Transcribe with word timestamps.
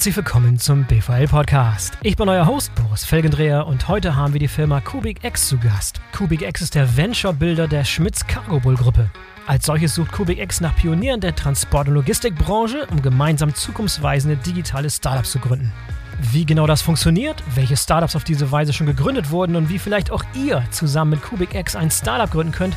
herzlich 0.00 0.16
willkommen 0.16 0.58
zum 0.58 0.84
BVL 0.84 1.28
Podcast. 1.28 1.98
Ich 2.02 2.16
bin 2.16 2.26
euer 2.26 2.46
Host 2.46 2.74
Boris 2.74 3.04
Felgendreher 3.04 3.66
und 3.66 3.86
heute 3.86 4.16
haben 4.16 4.32
wir 4.32 4.40
die 4.40 4.48
Firma 4.48 4.80
CubicX 4.80 5.46
zu 5.46 5.58
Gast. 5.58 6.00
CubicX 6.16 6.62
ist 6.62 6.74
der 6.74 6.96
Venture-Builder 6.96 7.68
der 7.68 7.84
Schmitz 7.84 8.26
Cargo 8.26 8.60
Bull 8.60 8.76
Gruppe. 8.76 9.10
Als 9.46 9.66
solches 9.66 9.94
sucht 9.94 10.10
CubicX 10.12 10.62
nach 10.62 10.74
Pionieren 10.74 11.20
der 11.20 11.36
Transport- 11.36 11.88
und 11.88 11.92
Logistikbranche, 11.92 12.86
um 12.90 13.02
gemeinsam 13.02 13.54
zukunftsweisende 13.54 14.38
digitale 14.38 14.88
Startups 14.88 15.32
zu 15.32 15.38
gründen. 15.38 15.70
Wie 16.32 16.46
genau 16.46 16.66
das 16.66 16.80
funktioniert, 16.80 17.44
welche 17.54 17.76
Startups 17.76 18.16
auf 18.16 18.24
diese 18.24 18.50
Weise 18.50 18.72
schon 18.72 18.86
gegründet 18.86 19.30
wurden 19.30 19.54
und 19.54 19.68
wie 19.68 19.78
vielleicht 19.78 20.10
auch 20.10 20.24
ihr 20.32 20.64
zusammen 20.70 21.10
mit 21.10 21.22
CubicX 21.22 21.76
ein 21.76 21.90
Startup 21.90 22.30
gründen 22.30 22.54
könnt, 22.54 22.74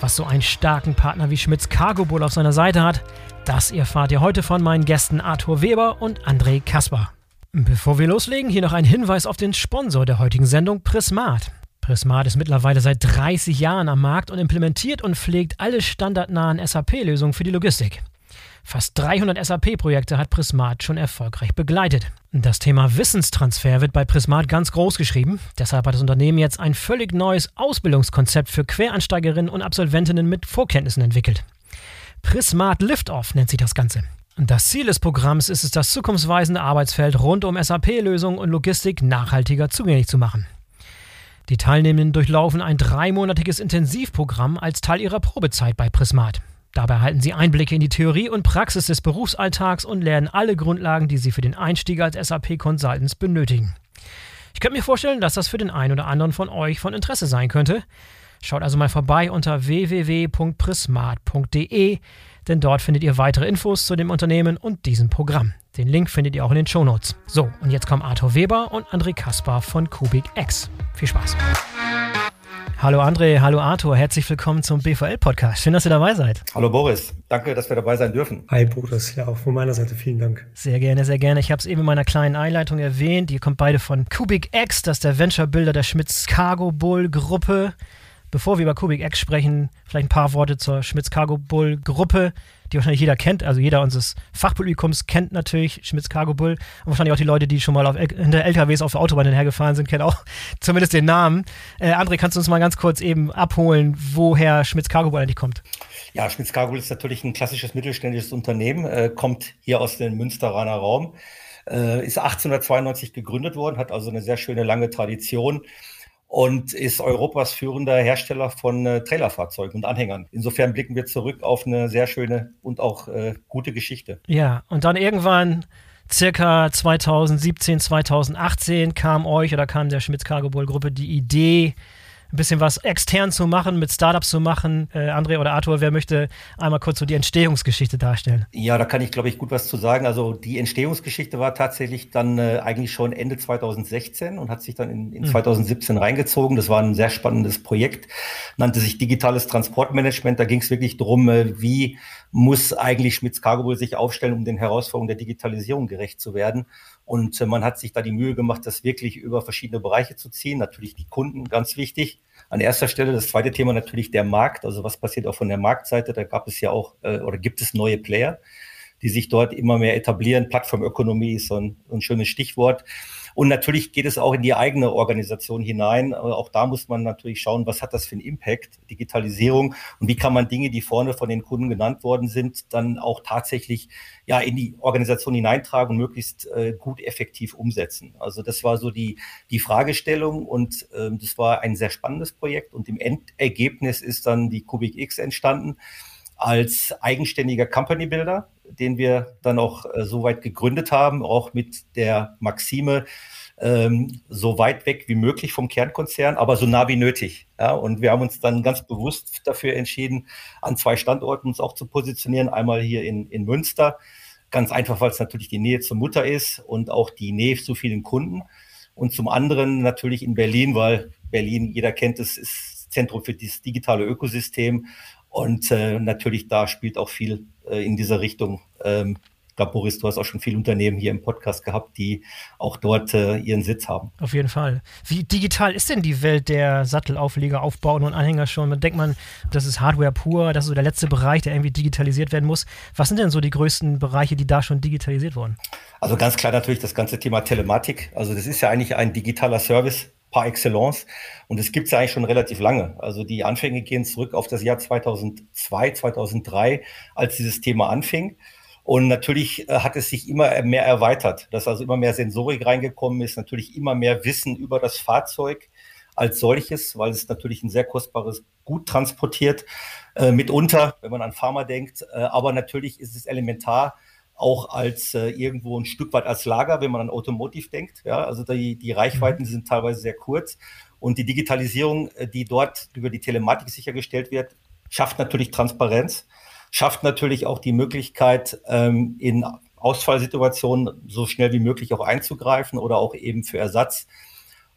was 0.00 0.14
so 0.14 0.24
einen 0.24 0.40
starken 0.40 0.94
Partner 0.94 1.30
wie 1.30 1.36
Schmitz 1.36 1.68
Cargo 1.68 2.04
Bull 2.04 2.22
auf 2.22 2.32
seiner 2.32 2.52
Seite 2.52 2.84
hat, 2.84 3.02
das 3.44 3.70
erfahrt 3.70 4.12
ihr 4.12 4.20
heute 4.20 4.42
von 4.42 4.62
meinen 4.62 4.84
Gästen 4.84 5.20
Arthur 5.20 5.62
Weber 5.62 6.00
und 6.00 6.26
André 6.26 6.62
Kaspar. 6.62 7.12
Bevor 7.52 7.98
wir 7.98 8.06
loslegen, 8.06 8.50
hier 8.50 8.62
noch 8.62 8.72
ein 8.72 8.84
Hinweis 8.84 9.26
auf 9.26 9.36
den 9.36 9.52
Sponsor 9.52 10.06
der 10.06 10.18
heutigen 10.18 10.46
Sendung, 10.46 10.82
Prismat. 10.82 11.50
Prismat 11.80 12.26
ist 12.26 12.36
mittlerweile 12.36 12.80
seit 12.80 12.98
30 13.02 13.58
Jahren 13.58 13.88
am 13.88 14.00
Markt 14.00 14.30
und 14.30 14.38
implementiert 14.38 15.02
und 15.02 15.16
pflegt 15.16 15.54
alle 15.58 15.82
standardnahen 15.82 16.64
SAP-Lösungen 16.64 17.32
für 17.32 17.42
die 17.42 17.50
Logistik. 17.50 18.02
Fast 18.62 18.96
300 18.98 19.44
SAP-Projekte 19.44 20.18
hat 20.18 20.30
Prismat 20.30 20.82
schon 20.82 20.96
erfolgreich 20.96 21.54
begleitet. 21.54 22.06
Das 22.30 22.60
Thema 22.60 22.96
Wissenstransfer 22.96 23.80
wird 23.80 23.92
bei 23.92 24.04
Prismat 24.04 24.46
ganz 24.46 24.70
groß 24.70 24.96
geschrieben. 24.96 25.40
Deshalb 25.58 25.86
hat 25.86 25.94
das 25.94 26.00
Unternehmen 26.00 26.38
jetzt 26.38 26.60
ein 26.60 26.74
völlig 26.74 27.12
neues 27.12 27.48
Ausbildungskonzept 27.56 28.48
für 28.48 28.64
Quereinsteigerinnen 28.64 29.50
und 29.50 29.62
Absolventinnen 29.62 30.28
mit 30.28 30.46
Vorkenntnissen 30.46 31.02
entwickelt. 31.02 31.42
Prismat 32.22 32.82
Liftoff 32.82 33.34
nennt 33.34 33.50
sich 33.50 33.58
das 33.58 33.74
Ganze. 33.74 34.02
Das 34.36 34.68
Ziel 34.68 34.86
des 34.86 35.00
Programms 35.00 35.48
ist 35.48 35.64
es, 35.64 35.70
das 35.70 35.90
zukunftsweisende 35.90 36.60
Arbeitsfeld 36.60 37.20
rund 37.20 37.44
um 37.44 37.62
SAP-Lösungen 37.62 38.38
und 38.38 38.50
Logistik 38.50 39.02
nachhaltiger 39.02 39.68
zugänglich 39.68 40.06
zu 40.06 40.16
machen. 40.16 40.46
Die 41.48 41.56
Teilnehmenden 41.56 42.12
durchlaufen 42.12 42.62
ein 42.62 42.76
dreimonatiges 42.76 43.58
Intensivprogramm 43.58 44.56
als 44.56 44.80
Teil 44.80 45.00
ihrer 45.00 45.20
Probezeit 45.20 45.76
bei 45.76 45.90
Prismat. 45.90 46.40
Dabei 46.72 46.94
erhalten 46.94 47.20
sie 47.20 47.34
Einblicke 47.34 47.74
in 47.74 47.80
die 47.80 47.88
Theorie 47.88 48.28
und 48.28 48.44
Praxis 48.44 48.86
des 48.86 49.00
Berufsalltags 49.00 49.84
und 49.84 50.02
lernen 50.02 50.28
alle 50.28 50.54
Grundlagen, 50.54 51.08
die 51.08 51.18
sie 51.18 51.32
für 51.32 51.40
den 51.40 51.56
Einstieg 51.56 52.00
als 52.00 52.16
SAP-Consultants 52.28 53.16
benötigen. 53.16 53.74
Ich 54.54 54.60
könnte 54.60 54.76
mir 54.76 54.84
vorstellen, 54.84 55.20
dass 55.20 55.34
das 55.34 55.48
für 55.48 55.58
den 55.58 55.70
einen 55.70 55.92
oder 55.92 56.06
anderen 56.06 56.32
von 56.32 56.48
euch 56.48 56.78
von 56.78 56.94
Interesse 56.94 57.26
sein 57.26 57.48
könnte. 57.48 57.82
Schaut 58.42 58.62
also 58.62 58.78
mal 58.78 58.88
vorbei 58.88 59.30
unter 59.30 59.66
www.prismat.de, 59.66 61.98
denn 62.48 62.60
dort 62.60 62.80
findet 62.80 63.04
ihr 63.04 63.18
weitere 63.18 63.46
Infos 63.46 63.84
zu 63.86 63.96
dem 63.96 64.08
Unternehmen 64.10 64.56
und 64.56 64.86
diesem 64.86 65.10
Programm. 65.10 65.52
Den 65.76 65.88
Link 65.88 66.08
findet 66.08 66.34
ihr 66.34 66.42
auch 66.44 66.50
in 66.50 66.56
den 66.56 66.66
Shownotes. 66.66 67.16
So, 67.26 67.50
und 67.60 67.70
jetzt 67.70 67.86
kommen 67.86 68.00
Arthur 68.02 68.34
Weber 68.34 68.72
und 68.72 68.86
André 68.86 69.14
Kaspar 69.14 69.60
von 69.60 69.90
Kubik 69.90 70.24
X. 70.36 70.70
Viel 70.94 71.08
Spaß. 71.08 71.36
Hallo 72.78 73.02
André, 73.02 73.40
hallo 73.40 73.60
Arthur, 73.60 73.94
herzlich 73.94 74.30
willkommen 74.30 74.62
zum 74.62 74.80
BVL-Podcast. 74.80 75.62
Schön, 75.62 75.74
dass 75.74 75.84
ihr 75.84 75.90
dabei 75.90 76.14
seid. 76.14 76.42
Hallo 76.54 76.70
Boris, 76.70 77.12
danke, 77.28 77.54
dass 77.54 77.68
wir 77.68 77.76
dabei 77.76 77.98
sein 77.98 78.14
dürfen. 78.14 78.44
Hi 78.48 78.64
Boris, 78.64 79.16
ja 79.16 79.28
auch 79.28 79.36
von 79.36 79.52
meiner 79.52 79.74
Seite 79.74 79.94
vielen 79.94 80.18
Dank. 80.18 80.46
Sehr 80.54 80.80
gerne, 80.80 81.04
sehr 81.04 81.18
gerne. 81.18 81.40
Ich 81.40 81.52
habe 81.52 81.60
es 81.60 81.66
eben 81.66 81.80
in 81.80 81.86
meiner 81.86 82.06
kleinen 82.06 82.36
Einleitung 82.36 82.78
erwähnt. 82.78 83.30
Ihr 83.30 83.38
kommt 83.38 83.58
beide 83.58 83.78
von 83.78 84.06
Kubik 84.08 84.48
X, 84.56 84.80
das 84.80 84.96
ist 84.96 85.04
der 85.04 85.18
Venture-Builder 85.18 85.74
der 85.74 85.82
Schmitz 85.82 86.24
Cargo 86.24 86.72
Bull 86.72 87.10
Gruppe. 87.10 87.74
Bevor 88.30 88.58
wir 88.58 88.62
über 88.62 88.74
Kubik 88.74 89.00
X 89.00 89.18
sprechen, 89.18 89.70
vielleicht 89.84 90.06
ein 90.06 90.08
paar 90.08 90.32
Worte 90.32 90.56
zur 90.56 90.82
Schmitz 90.82 91.10
Cargo 91.10 91.36
Bull 91.36 91.78
Gruppe, 91.82 92.32
die 92.72 92.76
wahrscheinlich 92.76 93.00
jeder 93.00 93.16
kennt. 93.16 93.42
Also 93.42 93.60
jeder 93.60 93.80
unseres 93.80 94.14
Fachpublikums 94.32 95.06
kennt 95.06 95.32
natürlich 95.32 95.80
Schmitz 95.82 96.08
Cargo 96.08 96.34
Bull. 96.34 96.52
Und 96.52 96.86
wahrscheinlich 96.86 97.12
auch 97.12 97.16
die 97.16 97.24
Leute, 97.24 97.48
die 97.48 97.60
schon 97.60 97.74
mal 97.74 97.86
auf, 97.86 97.96
hinter 97.96 98.44
LKWs 98.44 98.82
auf 98.82 98.92
der 98.92 99.00
Autobahn 99.00 99.26
hergefahren 99.26 99.74
sind, 99.74 99.88
kennen 99.88 100.02
auch 100.02 100.16
zumindest 100.60 100.92
den 100.92 101.06
Namen. 101.06 101.44
Äh, 101.80 101.92
André, 101.92 102.16
kannst 102.16 102.36
du 102.36 102.40
uns 102.40 102.48
mal 102.48 102.60
ganz 102.60 102.76
kurz 102.76 103.00
eben 103.00 103.32
abholen, 103.32 103.96
woher 104.14 104.64
Schmitz 104.64 104.88
Cargo 104.88 105.10
Bull 105.10 105.20
eigentlich 105.20 105.36
kommt? 105.36 105.62
Ja, 106.12 106.30
Schmitz 106.30 106.52
Cargo 106.52 106.70
Bull 106.70 106.78
ist 106.78 106.90
natürlich 106.90 107.24
ein 107.24 107.32
klassisches 107.32 107.74
mittelständisches 107.74 108.32
Unternehmen, 108.32 108.84
äh, 108.84 109.10
kommt 109.12 109.54
hier 109.60 109.80
aus 109.80 109.98
dem 109.98 110.16
Münsteraner 110.16 110.74
Raum, 110.74 111.14
äh, 111.68 112.04
ist 112.06 112.18
1892 112.18 113.12
gegründet 113.12 113.56
worden, 113.56 113.76
hat 113.76 113.90
also 113.90 114.10
eine 114.10 114.22
sehr 114.22 114.36
schöne 114.36 114.62
lange 114.62 114.90
Tradition 114.90 115.62
und 116.30 116.74
ist 116.74 117.00
Europas 117.00 117.52
führender 117.52 117.96
Hersteller 117.96 118.50
von 118.50 118.86
äh, 118.86 119.02
Trailerfahrzeugen 119.02 119.74
und 119.74 119.84
Anhängern. 119.84 120.28
Insofern 120.30 120.72
blicken 120.72 120.94
wir 120.94 121.04
zurück 121.04 121.42
auf 121.42 121.66
eine 121.66 121.88
sehr 121.88 122.06
schöne 122.06 122.54
und 122.62 122.78
auch 122.78 123.08
äh, 123.08 123.34
gute 123.48 123.72
Geschichte. 123.72 124.20
Ja, 124.28 124.62
und 124.68 124.84
dann 124.84 124.94
irgendwann 124.94 125.66
circa 126.08 126.70
2017, 126.70 127.80
2018 127.80 128.94
kam 128.94 129.26
euch 129.26 129.52
oder 129.52 129.66
kam 129.66 129.88
der 129.88 129.98
Schmitz 129.98 130.22
Cargo 130.22 130.50
Bull 130.50 130.66
Gruppe 130.66 130.92
die 130.92 131.16
Idee, 131.16 131.74
ein 132.32 132.36
bisschen 132.36 132.60
was 132.60 132.76
extern 132.78 133.32
zu 133.32 133.46
machen, 133.46 133.78
mit 133.78 133.92
Startups 133.92 134.30
zu 134.30 134.40
machen. 134.40 134.88
Äh, 134.92 135.10
André 135.10 135.38
oder 135.38 135.52
Arthur, 135.52 135.80
wer 135.80 135.90
möchte 135.90 136.28
einmal 136.58 136.80
kurz 136.80 136.98
so 136.98 137.06
die 137.06 137.14
Entstehungsgeschichte 137.14 137.98
darstellen? 137.98 138.46
Ja, 138.52 138.78
da 138.78 138.84
kann 138.84 139.00
ich, 139.00 139.10
glaube 139.10 139.28
ich, 139.28 139.38
gut 139.38 139.50
was 139.50 139.66
zu 139.66 139.76
sagen. 139.76 140.06
Also 140.06 140.32
die 140.32 140.58
Entstehungsgeschichte 140.58 141.38
war 141.38 141.54
tatsächlich 141.54 142.10
dann 142.10 142.38
äh, 142.38 142.60
eigentlich 142.62 142.92
schon 142.92 143.12
Ende 143.12 143.36
2016 143.36 144.38
und 144.38 144.48
hat 144.48 144.62
sich 144.62 144.74
dann 144.74 144.90
in, 144.90 145.12
in 145.12 145.22
mhm. 145.22 145.26
2017 145.26 145.98
reingezogen. 145.98 146.56
Das 146.56 146.68
war 146.68 146.82
ein 146.82 146.94
sehr 146.94 147.10
spannendes 147.10 147.62
Projekt, 147.62 148.08
nannte 148.56 148.80
sich 148.80 148.98
Digitales 148.98 149.46
Transportmanagement. 149.46 150.38
Da 150.38 150.44
ging 150.44 150.60
es 150.60 150.70
wirklich 150.70 150.96
darum, 150.96 151.28
äh, 151.28 151.60
wie 151.60 151.98
muss 152.32 152.72
eigentlich 152.72 153.16
Schmitz 153.16 153.42
Cargo 153.42 153.74
sich 153.74 153.96
aufstellen, 153.96 154.34
um 154.34 154.44
den 154.44 154.56
Herausforderungen 154.56 155.08
der 155.08 155.16
Digitalisierung 155.16 155.86
gerecht 155.86 156.20
zu 156.20 156.34
werden. 156.34 156.66
Und 157.04 157.40
äh, 157.40 157.46
man 157.46 157.64
hat 157.64 157.78
sich 157.78 157.92
da 157.92 158.02
die 158.02 158.12
Mühe 158.12 158.34
gemacht, 158.34 158.64
das 158.64 158.84
wirklich 158.84 159.16
über 159.16 159.42
verschiedene 159.42 159.80
Bereiche 159.80 160.16
zu 160.16 160.30
ziehen. 160.30 160.58
Natürlich 160.58 160.94
die 160.94 161.06
Kunden, 161.08 161.44
ganz 161.44 161.76
wichtig. 161.76 162.20
An 162.48 162.60
erster 162.60 162.88
Stelle 162.88 163.12
das 163.12 163.28
zweite 163.28 163.50
Thema 163.50 163.72
natürlich 163.72 164.10
der 164.10 164.24
Markt. 164.24 164.64
Also 164.64 164.84
was 164.84 164.96
passiert 164.96 165.26
auch 165.26 165.34
von 165.34 165.48
der 165.48 165.58
Marktseite? 165.58 166.12
Da 166.12 166.24
gab 166.24 166.46
es 166.46 166.60
ja 166.60 166.70
auch 166.70 166.94
äh, 167.02 167.18
oder 167.18 167.38
gibt 167.38 167.60
es 167.60 167.74
neue 167.74 167.98
Player, 167.98 168.38
die 169.02 169.08
sich 169.08 169.28
dort 169.28 169.52
immer 169.52 169.78
mehr 169.78 169.96
etablieren. 169.96 170.48
Plattformökonomie 170.48 171.34
ist 171.34 171.48
so 171.48 171.56
ein, 171.56 171.76
ein 171.90 172.00
schönes 172.00 172.28
Stichwort. 172.28 172.84
Und 173.34 173.48
natürlich 173.48 173.92
geht 173.92 174.06
es 174.06 174.18
auch 174.18 174.34
in 174.34 174.42
die 174.42 174.54
eigene 174.54 174.92
Organisation 174.92 175.62
hinein. 175.62 176.14
Aber 176.14 176.36
auch 176.36 176.48
da 176.48 176.66
muss 176.66 176.88
man 176.88 177.02
natürlich 177.02 177.40
schauen, 177.40 177.66
was 177.66 177.82
hat 177.82 177.92
das 177.92 178.06
für 178.06 178.12
einen 178.12 178.22
Impact, 178.22 178.78
Digitalisierung. 178.90 179.74
Und 179.98 180.08
wie 180.08 180.16
kann 180.16 180.32
man 180.32 180.48
Dinge, 180.48 180.70
die 180.70 180.80
vorne 180.80 181.14
von 181.14 181.28
den 181.28 181.42
Kunden 181.42 181.68
genannt 181.68 182.04
worden 182.04 182.28
sind, 182.28 182.72
dann 182.72 182.98
auch 182.98 183.20
tatsächlich 183.24 183.88
ja 184.26 184.40
in 184.40 184.56
die 184.56 184.74
Organisation 184.80 185.34
hineintragen 185.34 185.96
und 185.96 185.98
möglichst 185.98 186.46
äh, 186.46 186.74
gut 186.78 187.00
effektiv 187.00 187.54
umsetzen. 187.54 188.14
Also 188.18 188.42
das 188.42 188.64
war 188.64 188.76
so 188.76 188.90
die, 188.90 189.18
die 189.50 189.58
Fragestellung. 189.58 190.46
Und 190.46 190.88
ähm, 190.94 191.18
das 191.18 191.38
war 191.38 191.60
ein 191.60 191.76
sehr 191.76 191.90
spannendes 191.90 192.32
Projekt. 192.32 192.74
Und 192.74 192.88
im 192.88 192.98
Endergebnis 192.98 194.02
ist 194.02 194.26
dann 194.26 194.50
die 194.50 194.62
Kubik 194.62 194.96
X 194.96 195.18
entstanden 195.18 195.76
als 196.40 196.94
eigenständiger 197.02 197.66
Company 197.66 198.06
Builder, 198.06 198.48
den 198.78 198.98
wir 198.98 199.36
dann 199.42 199.58
auch 199.58 199.84
äh, 199.86 200.04
so 200.04 200.22
weit 200.22 200.42
gegründet 200.42 200.92
haben, 200.92 201.24
auch 201.24 201.54
mit 201.54 201.96
der 201.96 202.36
Maxime, 202.40 203.04
ähm, 203.58 204.20
so 204.28 204.58
weit 204.58 204.86
weg 204.86 205.04
wie 205.08 205.14
möglich 205.14 205.52
vom 205.52 205.68
Kernkonzern, 205.68 206.36
aber 206.36 206.56
so 206.56 206.66
nah 206.66 206.88
wie 206.88 206.96
nötig. 206.96 207.48
Ja, 207.58 207.72
und 207.72 208.00
wir 208.00 208.10
haben 208.10 208.22
uns 208.22 208.40
dann 208.40 208.62
ganz 208.62 208.86
bewusst 208.86 209.42
dafür 209.44 209.74
entschieden, 209.74 210.26
an 210.62 210.76
zwei 210.76 210.96
Standorten 210.96 211.48
uns 211.48 211.60
auch 211.60 211.74
zu 211.74 211.86
positionieren. 211.86 212.48
Einmal 212.48 212.80
hier 212.80 213.02
in, 213.04 213.28
in 213.28 213.44
Münster, 213.44 213.98
ganz 214.50 214.72
einfach, 214.72 215.00
weil 215.00 215.10
es 215.10 215.20
natürlich 215.20 215.48
die 215.48 215.58
Nähe 215.58 215.80
zur 215.80 215.96
Mutter 215.96 216.24
ist 216.24 216.60
und 216.60 216.90
auch 216.90 217.10
die 217.10 217.32
Nähe 217.32 217.56
zu 217.56 217.74
vielen 217.74 218.02
Kunden. 218.02 218.42
Und 218.94 219.12
zum 219.12 219.28
anderen 219.28 219.82
natürlich 219.82 220.22
in 220.22 220.34
Berlin, 220.34 220.74
weil 220.74 221.12
Berlin, 221.30 221.72
jeder 221.72 221.92
kennt 221.92 222.18
es, 222.18 222.36
ist 222.36 222.80
Zentrum 222.90 223.24
für 223.24 223.34
das 223.34 223.62
digitale 223.62 224.04
Ökosystem. 224.04 224.86
Und 225.30 225.70
äh, 225.70 225.98
natürlich 225.98 226.48
da 226.48 226.66
spielt 226.66 226.98
auch 226.98 227.08
viel 227.08 227.46
äh, 227.68 227.84
in 227.84 227.96
dieser 227.96 228.20
Richtung. 228.20 228.60
Ähm, 228.84 229.16
ich 229.48 229.56
glaube, 229.56 229.72
Boris, 229.72 229.98
du 229.98 230.08
hast 230.08 230.16
auch 230.16 230.24
schon 230.24 230.40
viele 230.40 230.56
Unternehmen 230.56 230.96
hier 230.96 231.10
im 231.10 231.22
Podcast 231.22 231.64
gehabt, 231.64 231.98
die 231.98 232.24
auch 232.58 232.76
dort 232.76 233.14
äh, 233.14 233.36
ihren 233.36 233.62
Sitz 233.62 233.88
haben. 233.88 234.10
Auf 234.20 234.32
jeden 234.32 234.48
Fall. 234.48 234.80
Wie 235.06 235.22
digital 235.22 235.74
ist 235.74 235.90
denn 235.90 236.02
die 236.02 236.22
Welt 236.22 236.48
der 236.48 236.84
Sattelaufleger, 236.84 237.62
Aufbauen 237.62 238.02
und 238.02 238.14
Anhänger 238.14 238.46
schon? 238.46 238.68
Man 238.68 238.80
denkt 238.80 238.96
man, 238.96 239.16
das 239.50 239.66
ist 239.66 239.80
Hardware 239.80 240.12
pur, 240.12 240.52
das 240.52 240.64
ist 240.64 240.68
so 240.68 240.74
der 240.74 240.84
letzte 240.84 241.08
Bereich, 241.08 241.42
der 241.42 241.52
irgendwie 241.52 241.72
digitalisiert 241.72 242.32
werden 242.32 242.46
muss. 242.46 242.64
Was 242.96 243.08
sind 243.08 243.18
denn 243.18 243.30
so 243.30 243.40
die 243.40 243.50
größten 243.50 243.98
Bereiche, 243.98 244.34
die 244.34 244.46
da 244.46 244.62
schon 244.62 244.80
digitalisiert 244.80 245.36
wurden? 245.36 245.56
Also 246.00 246.16
ganz 246.16 246.36
klar 246.36 246.52
natürlich 246.52 246.80
das 246.80 246.94
ganze 246.94 247.18
Thema 247.18 247.42
Telematik. 247.42 248.10
Also 248.14 248.34
das 248.34 248.46
ist 248.46 248.60
ja 248.62 248.70
eigentlich 248.70 248.96
ein 248.96 249.12
digitaler 249.12 249.58
Service 249.58 250.10
par 250.30 250.46
excellence. 250.46 251.06
Und 251.48 251.58
es 251.58 251.72
gibt 251.72 251.86
es 251.86 251.90
ja 251.90 251.98
eigentlich 251.98 252.12
schon 252.12 252.24
relativ 252.24 252.60
lange. 252.60 252.96
Also 252.98 253.24
die 253.24 253.44
Anfänge 253.44 253.82
gehen 253.82 254.04
zurück 254.04 254.34
auf 254.34 254.46
das 254.46 254.62
Jahr 254.62 254.78
2002, 254.78 255.90
2003, 255.90 256.82
als 257.14 257.36
dieses 257.36 257.60
Thema 257.60 257.90
anfing. 257.90 258.36
Und 258.82 259.08
natürlich 259.08 259.68
äh, 259.68 259.80
hat 259.80 259.96
es 259.96 260.08
sich 260.08 260.28
immer 260.28 260.62
mehr 260.62 260.84
erweitert, 260.84 261.48
dass 261.52 261.68
also 261.68 261.82
immer 261.82 261.96
mehr 261.96 262.14
Sensorik 262.14 262.64
reingekommen 262.64 263.20
ist, 263.20 263.36
natürlich 263.36 263.76
immer 263.76 263.94
mehr 263.94 264.24
Wissen 264.24 264.56
über 264.56 264.80
das 264.80 264.98
Fahrzeug 264.98 265.68
als 266.16 266.40
solches, 266.40 266.98
weil 266.98 267.10
es 267.10 267.28
natürlich 267.28 267.62
ein 267.62 267.70
sehr 267.70 267.84
kostbares 267.84 268.44
Gut 268.64 268.86
transportiert, 268.86 269.64
äh, 270.14 270.32
mitunter, 270.32 270.96
wenn 271.00 271.10
man 271.10 271.22
an 271.22 271.32
Pharma 271.32 271.64
denkt. 271.64 272.04
Äh, 272.12 272.18
aber 272.18 272.52
natürlich 272.52 273.00
ist 273.00 273.16
es 273.16 273.26
elementar, 273.26 273.94
auch 274.40 274.70
als 274.70 275.14
äh, 275.14 275.28
irgendwo 275.28 275.78
ein 275.78 275.84
Stück 275.84 276.12
weit 276.12 276.26
als 276.26 276.46
Lager, 276.46 276.80
wenn 276.80 276.90
man 276.90 277.02
an 277.02 277.10
Automotive 277.10 277.68
denkt. 277.68 278.02
Ja, 278.04 278.24
also 278.24 278.42
die, 278.42 278.76
die 278.76 278.92
Reichweiten 278.92 279.42
mhm. 279.42 279.48
sind 279.48 279.68
teilweise 279.68 280.00
sehr 280.00 280.14
kurz. 280.14 280.56
Und 280.98 281.18
die 281.18 281.24
Digitalisierung, 281.24 282.08
äh, 282.16 282.26
die 282.26 282.44
dort 282.44 282.88
über 282.94 283.10
die 283.10 283.20
Telematik 283.20 283.68
sichergestellt 283.68 284.30
wird, 284.30 284.56
schafft 284.88 285.18
natürlich 285.18 285.50
Transparenz, 285.50 286.26
schafft 286.70 287.02
natürlich 287.02 287.46
auch 287.46 287.58
die 287.58 287.72
Möglichkeit, 287.72 288.60
ähm, 288.66 289.16
in 289.18 289.44
Ausfallsituationen 289.76 291.02
so 291.06 291.26
schnell 291.26 291.52
wie 291.52 291.60
möglich 291.60 291.92
auch 291.92 292.00
einzugreifen 292.00 292.78
oder 292.78 292.96
auch 292.96 293.14
eben 293.14 293.44
für 293.44 293.58
Ersatz 293.58 294.06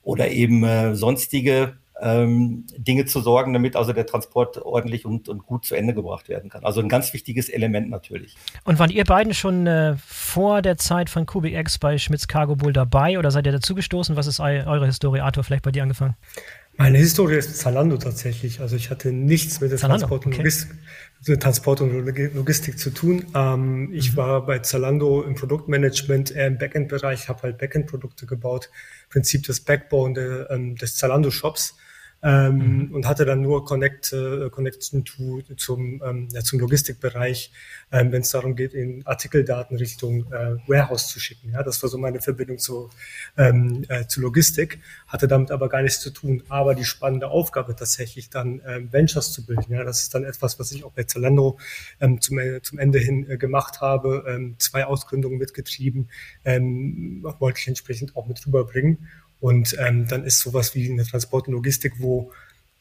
oder 0.01 0.29
eben 0.29 0.63
äh, 0.63 0.95
sonstige 0.95 1.77
ähm, 2.03 2.65
Dinge 2.77 3.05
zu 3.05 3.21
sorgen, 3.21 3.53
damit 3.53 3.75
also 3.75 3.93
der 3.93 4.05
Transport 4.05 4.57
ordentlich 4.57 5.05
und, 5.05 5.29
und, 5.29 5.45
gut 5.45 5.65
zu 5.65 5.75
Ende 5.75 5.93
gebracht 5.93 6.27
werden 6.27 6.49
kann. 6.49 6.65
Also 6.65 6.81
ein 6.81 6.89
ganz 6.89 7.13
wichtiges 7.13 7.47
Element 7.47 7.89
natürlich. 7.89 8.35
Und 8.65 8.77
waren 8.77 8.89
ihr 8.89 9.05
beiden 9.05 9.33
schon 9.33 9.65
äh, 9.67 9.95
vor 10.05 10.61
der 10.61 10.77
Zeit 10.77 11.09
von 11.09 11.25
CubicX 11.25 11.77
bei 11.77 11.97
Schmitz 11.97 12.27
Cargo 12.27 12.57
Bull 12.57 12.73
dabei 12.73 13.17
oder 13.17 13.31
seid 13.31 13.45
ihr 13.45 13.53
dazugestoßen? 13.53 14.17
Was 14.17 14.27
ist 14.27 14.41
eure 14.41 14.85
Historie? 14.85 15.21
Arthur, 15.21 15.45
vielleicht 15.45 15.63
bei 15.63 15.71
dir 15.71 15.83
angefangen? 15.83 16.15
Meine 16.75 16.97
Historie 16.97 17.35
ist 17.35 17.55
Zalando 17.57 17.97
tatsächlich. 17.97 18.59
Also 18.59 18.75
ich 18.75 18.89
hatte 18.89 19.11
nichts 19.11 19.61
mit 19.61 19.71
der 19.71 19.77
Zalando, 19.77 20.07
Transport, 20.07 20.25
und 20.25 20.33
okay. 20.33 20.41
Logistik, 20.41 21.39
Transport 21.39 21.81
und 21.81 22.05
Logistik 22.35 22.79
zu 22.79 22.89
tun. 22.89 23.25
Ähm, 23.33 23.91
ich 23.93 24.11
mhm. 24.11 24.17
war 24.17 24.45
bei 24.45 24.59
Zalando 24.59 25.21
im 25.21 25.35
Produktmanagement, 25.35 26.31
eher 26.31 26.47
im 26.47 26.57
Backend-Bereich, 26.57 27.29
habe 27.29 27.43
halt 27.43 27.59
Backend-Produkte 27.59 28.25
gebaut. 28.25 28.69
Prinzip 29.09 29.43
des 29.43 29.61
Backbone 29.61 30.15
de, 30.15 30.45
ähm, 30.49 30.75
des 30.75 30.97
Zalando-Shops 30.97 31.77
ähm, 32.23 32.87
mhm. 32.87 32.95
und 32.95 33.07
hatte 33.07 33.25
dann 33.25 33.41
nur 33.41 33.65
Connect, 33.65 34.13
äh, 34.13 34.49
Connection 34.49 35.03
to, 35.03 35.41
zum, 35.57 36.01
ähm, 36.03 36.29
ja, 36.31 36.41
zum 36.41 36.59
Logistikbereich, 36.59 37.51
ähm, 37.91 38.11
wenn 38.11 38.21
es 38.21 38.29
darum 38.29 38.55
geht, 38.55 38.73
in 38.73 39.05
Artikeldaten 39.05 39.77
Richtung 39.77 40.31
äh, 40.31 40.55
Warehouse 40.67 41.09
zu 41.09 41.19
schicken. 41.19 41.51
Ja, 41.51 41.63
das 41.63 41.83
war 41.83 41.89
so 41.89 41.97
meine 41.97 42.21
Verbindung 42.21 42.57
zu, 42.59 42.89
ähm, 43.37 43.83
äh, 43.89 44.07
zu 44.07 44.21
Logistik, 44.21 44.79
hatte 45.07 45.27
damit 45.27 45.51
aber 45.51 45.67
gar 45.67 45.81
nichts 45.81 45.99
zu 45.99 46.11
tun. 46.11 46.43
Aber 46.47 46.75
die 46.75 46.85
spannende 46.85 47.27
Aufgabe 47.27 47.75
tatsächlich 47.75 48.29
dann 48.29 48.61
ähm, 48.65 48.91
Ventures 48.91 49.33
zu 49.33 49.45
bilden, 49.45 49.73
ja, 49.73 49.83
das 49.83 50.01
ist 50.01 50.15
dann 50.15 50.23
etwas, 50.23 50.59
was 50.59 50.71
ich 50.71 50.85
auch 50.85 50.91
bei 50.91 51.03
Zalando 51.03 51.59
ähm, 51.99 52.21
zum, 52.21 52.39
äh, 52.39 52.61
zum 52.61 52.79
Ende 52.79 52.99
hin 52.99 53.29
äh, 53.29 53.37
gemacht 53.37 53.81
habe, 53.81 54.23
ähm, 54.27 54.55
zwei 54.59 54.85
Ausgründungen 54.85 55.37
mitgetrieben, 55.37 56.09
ähm, 56.45 57.25
wollte 57.39 57.59
ich 57.59 57.67
entsprechend 57.67 58.15
auch 58.15 58.27
mit 58.27 58.45
rüberbringen. 58.45 59.09
Und 59.43 59.75
ähm, 59.77 60.07
dann 60.07 60.23
ist 60.23 60.39
sowas 60.39 60.73
wie 60.73 60.89
eine 60.89 61.03
Transport 61.03 61.49
und 61.49 61.55
Logistik, 61.55 61.95
wo 61.97 62.31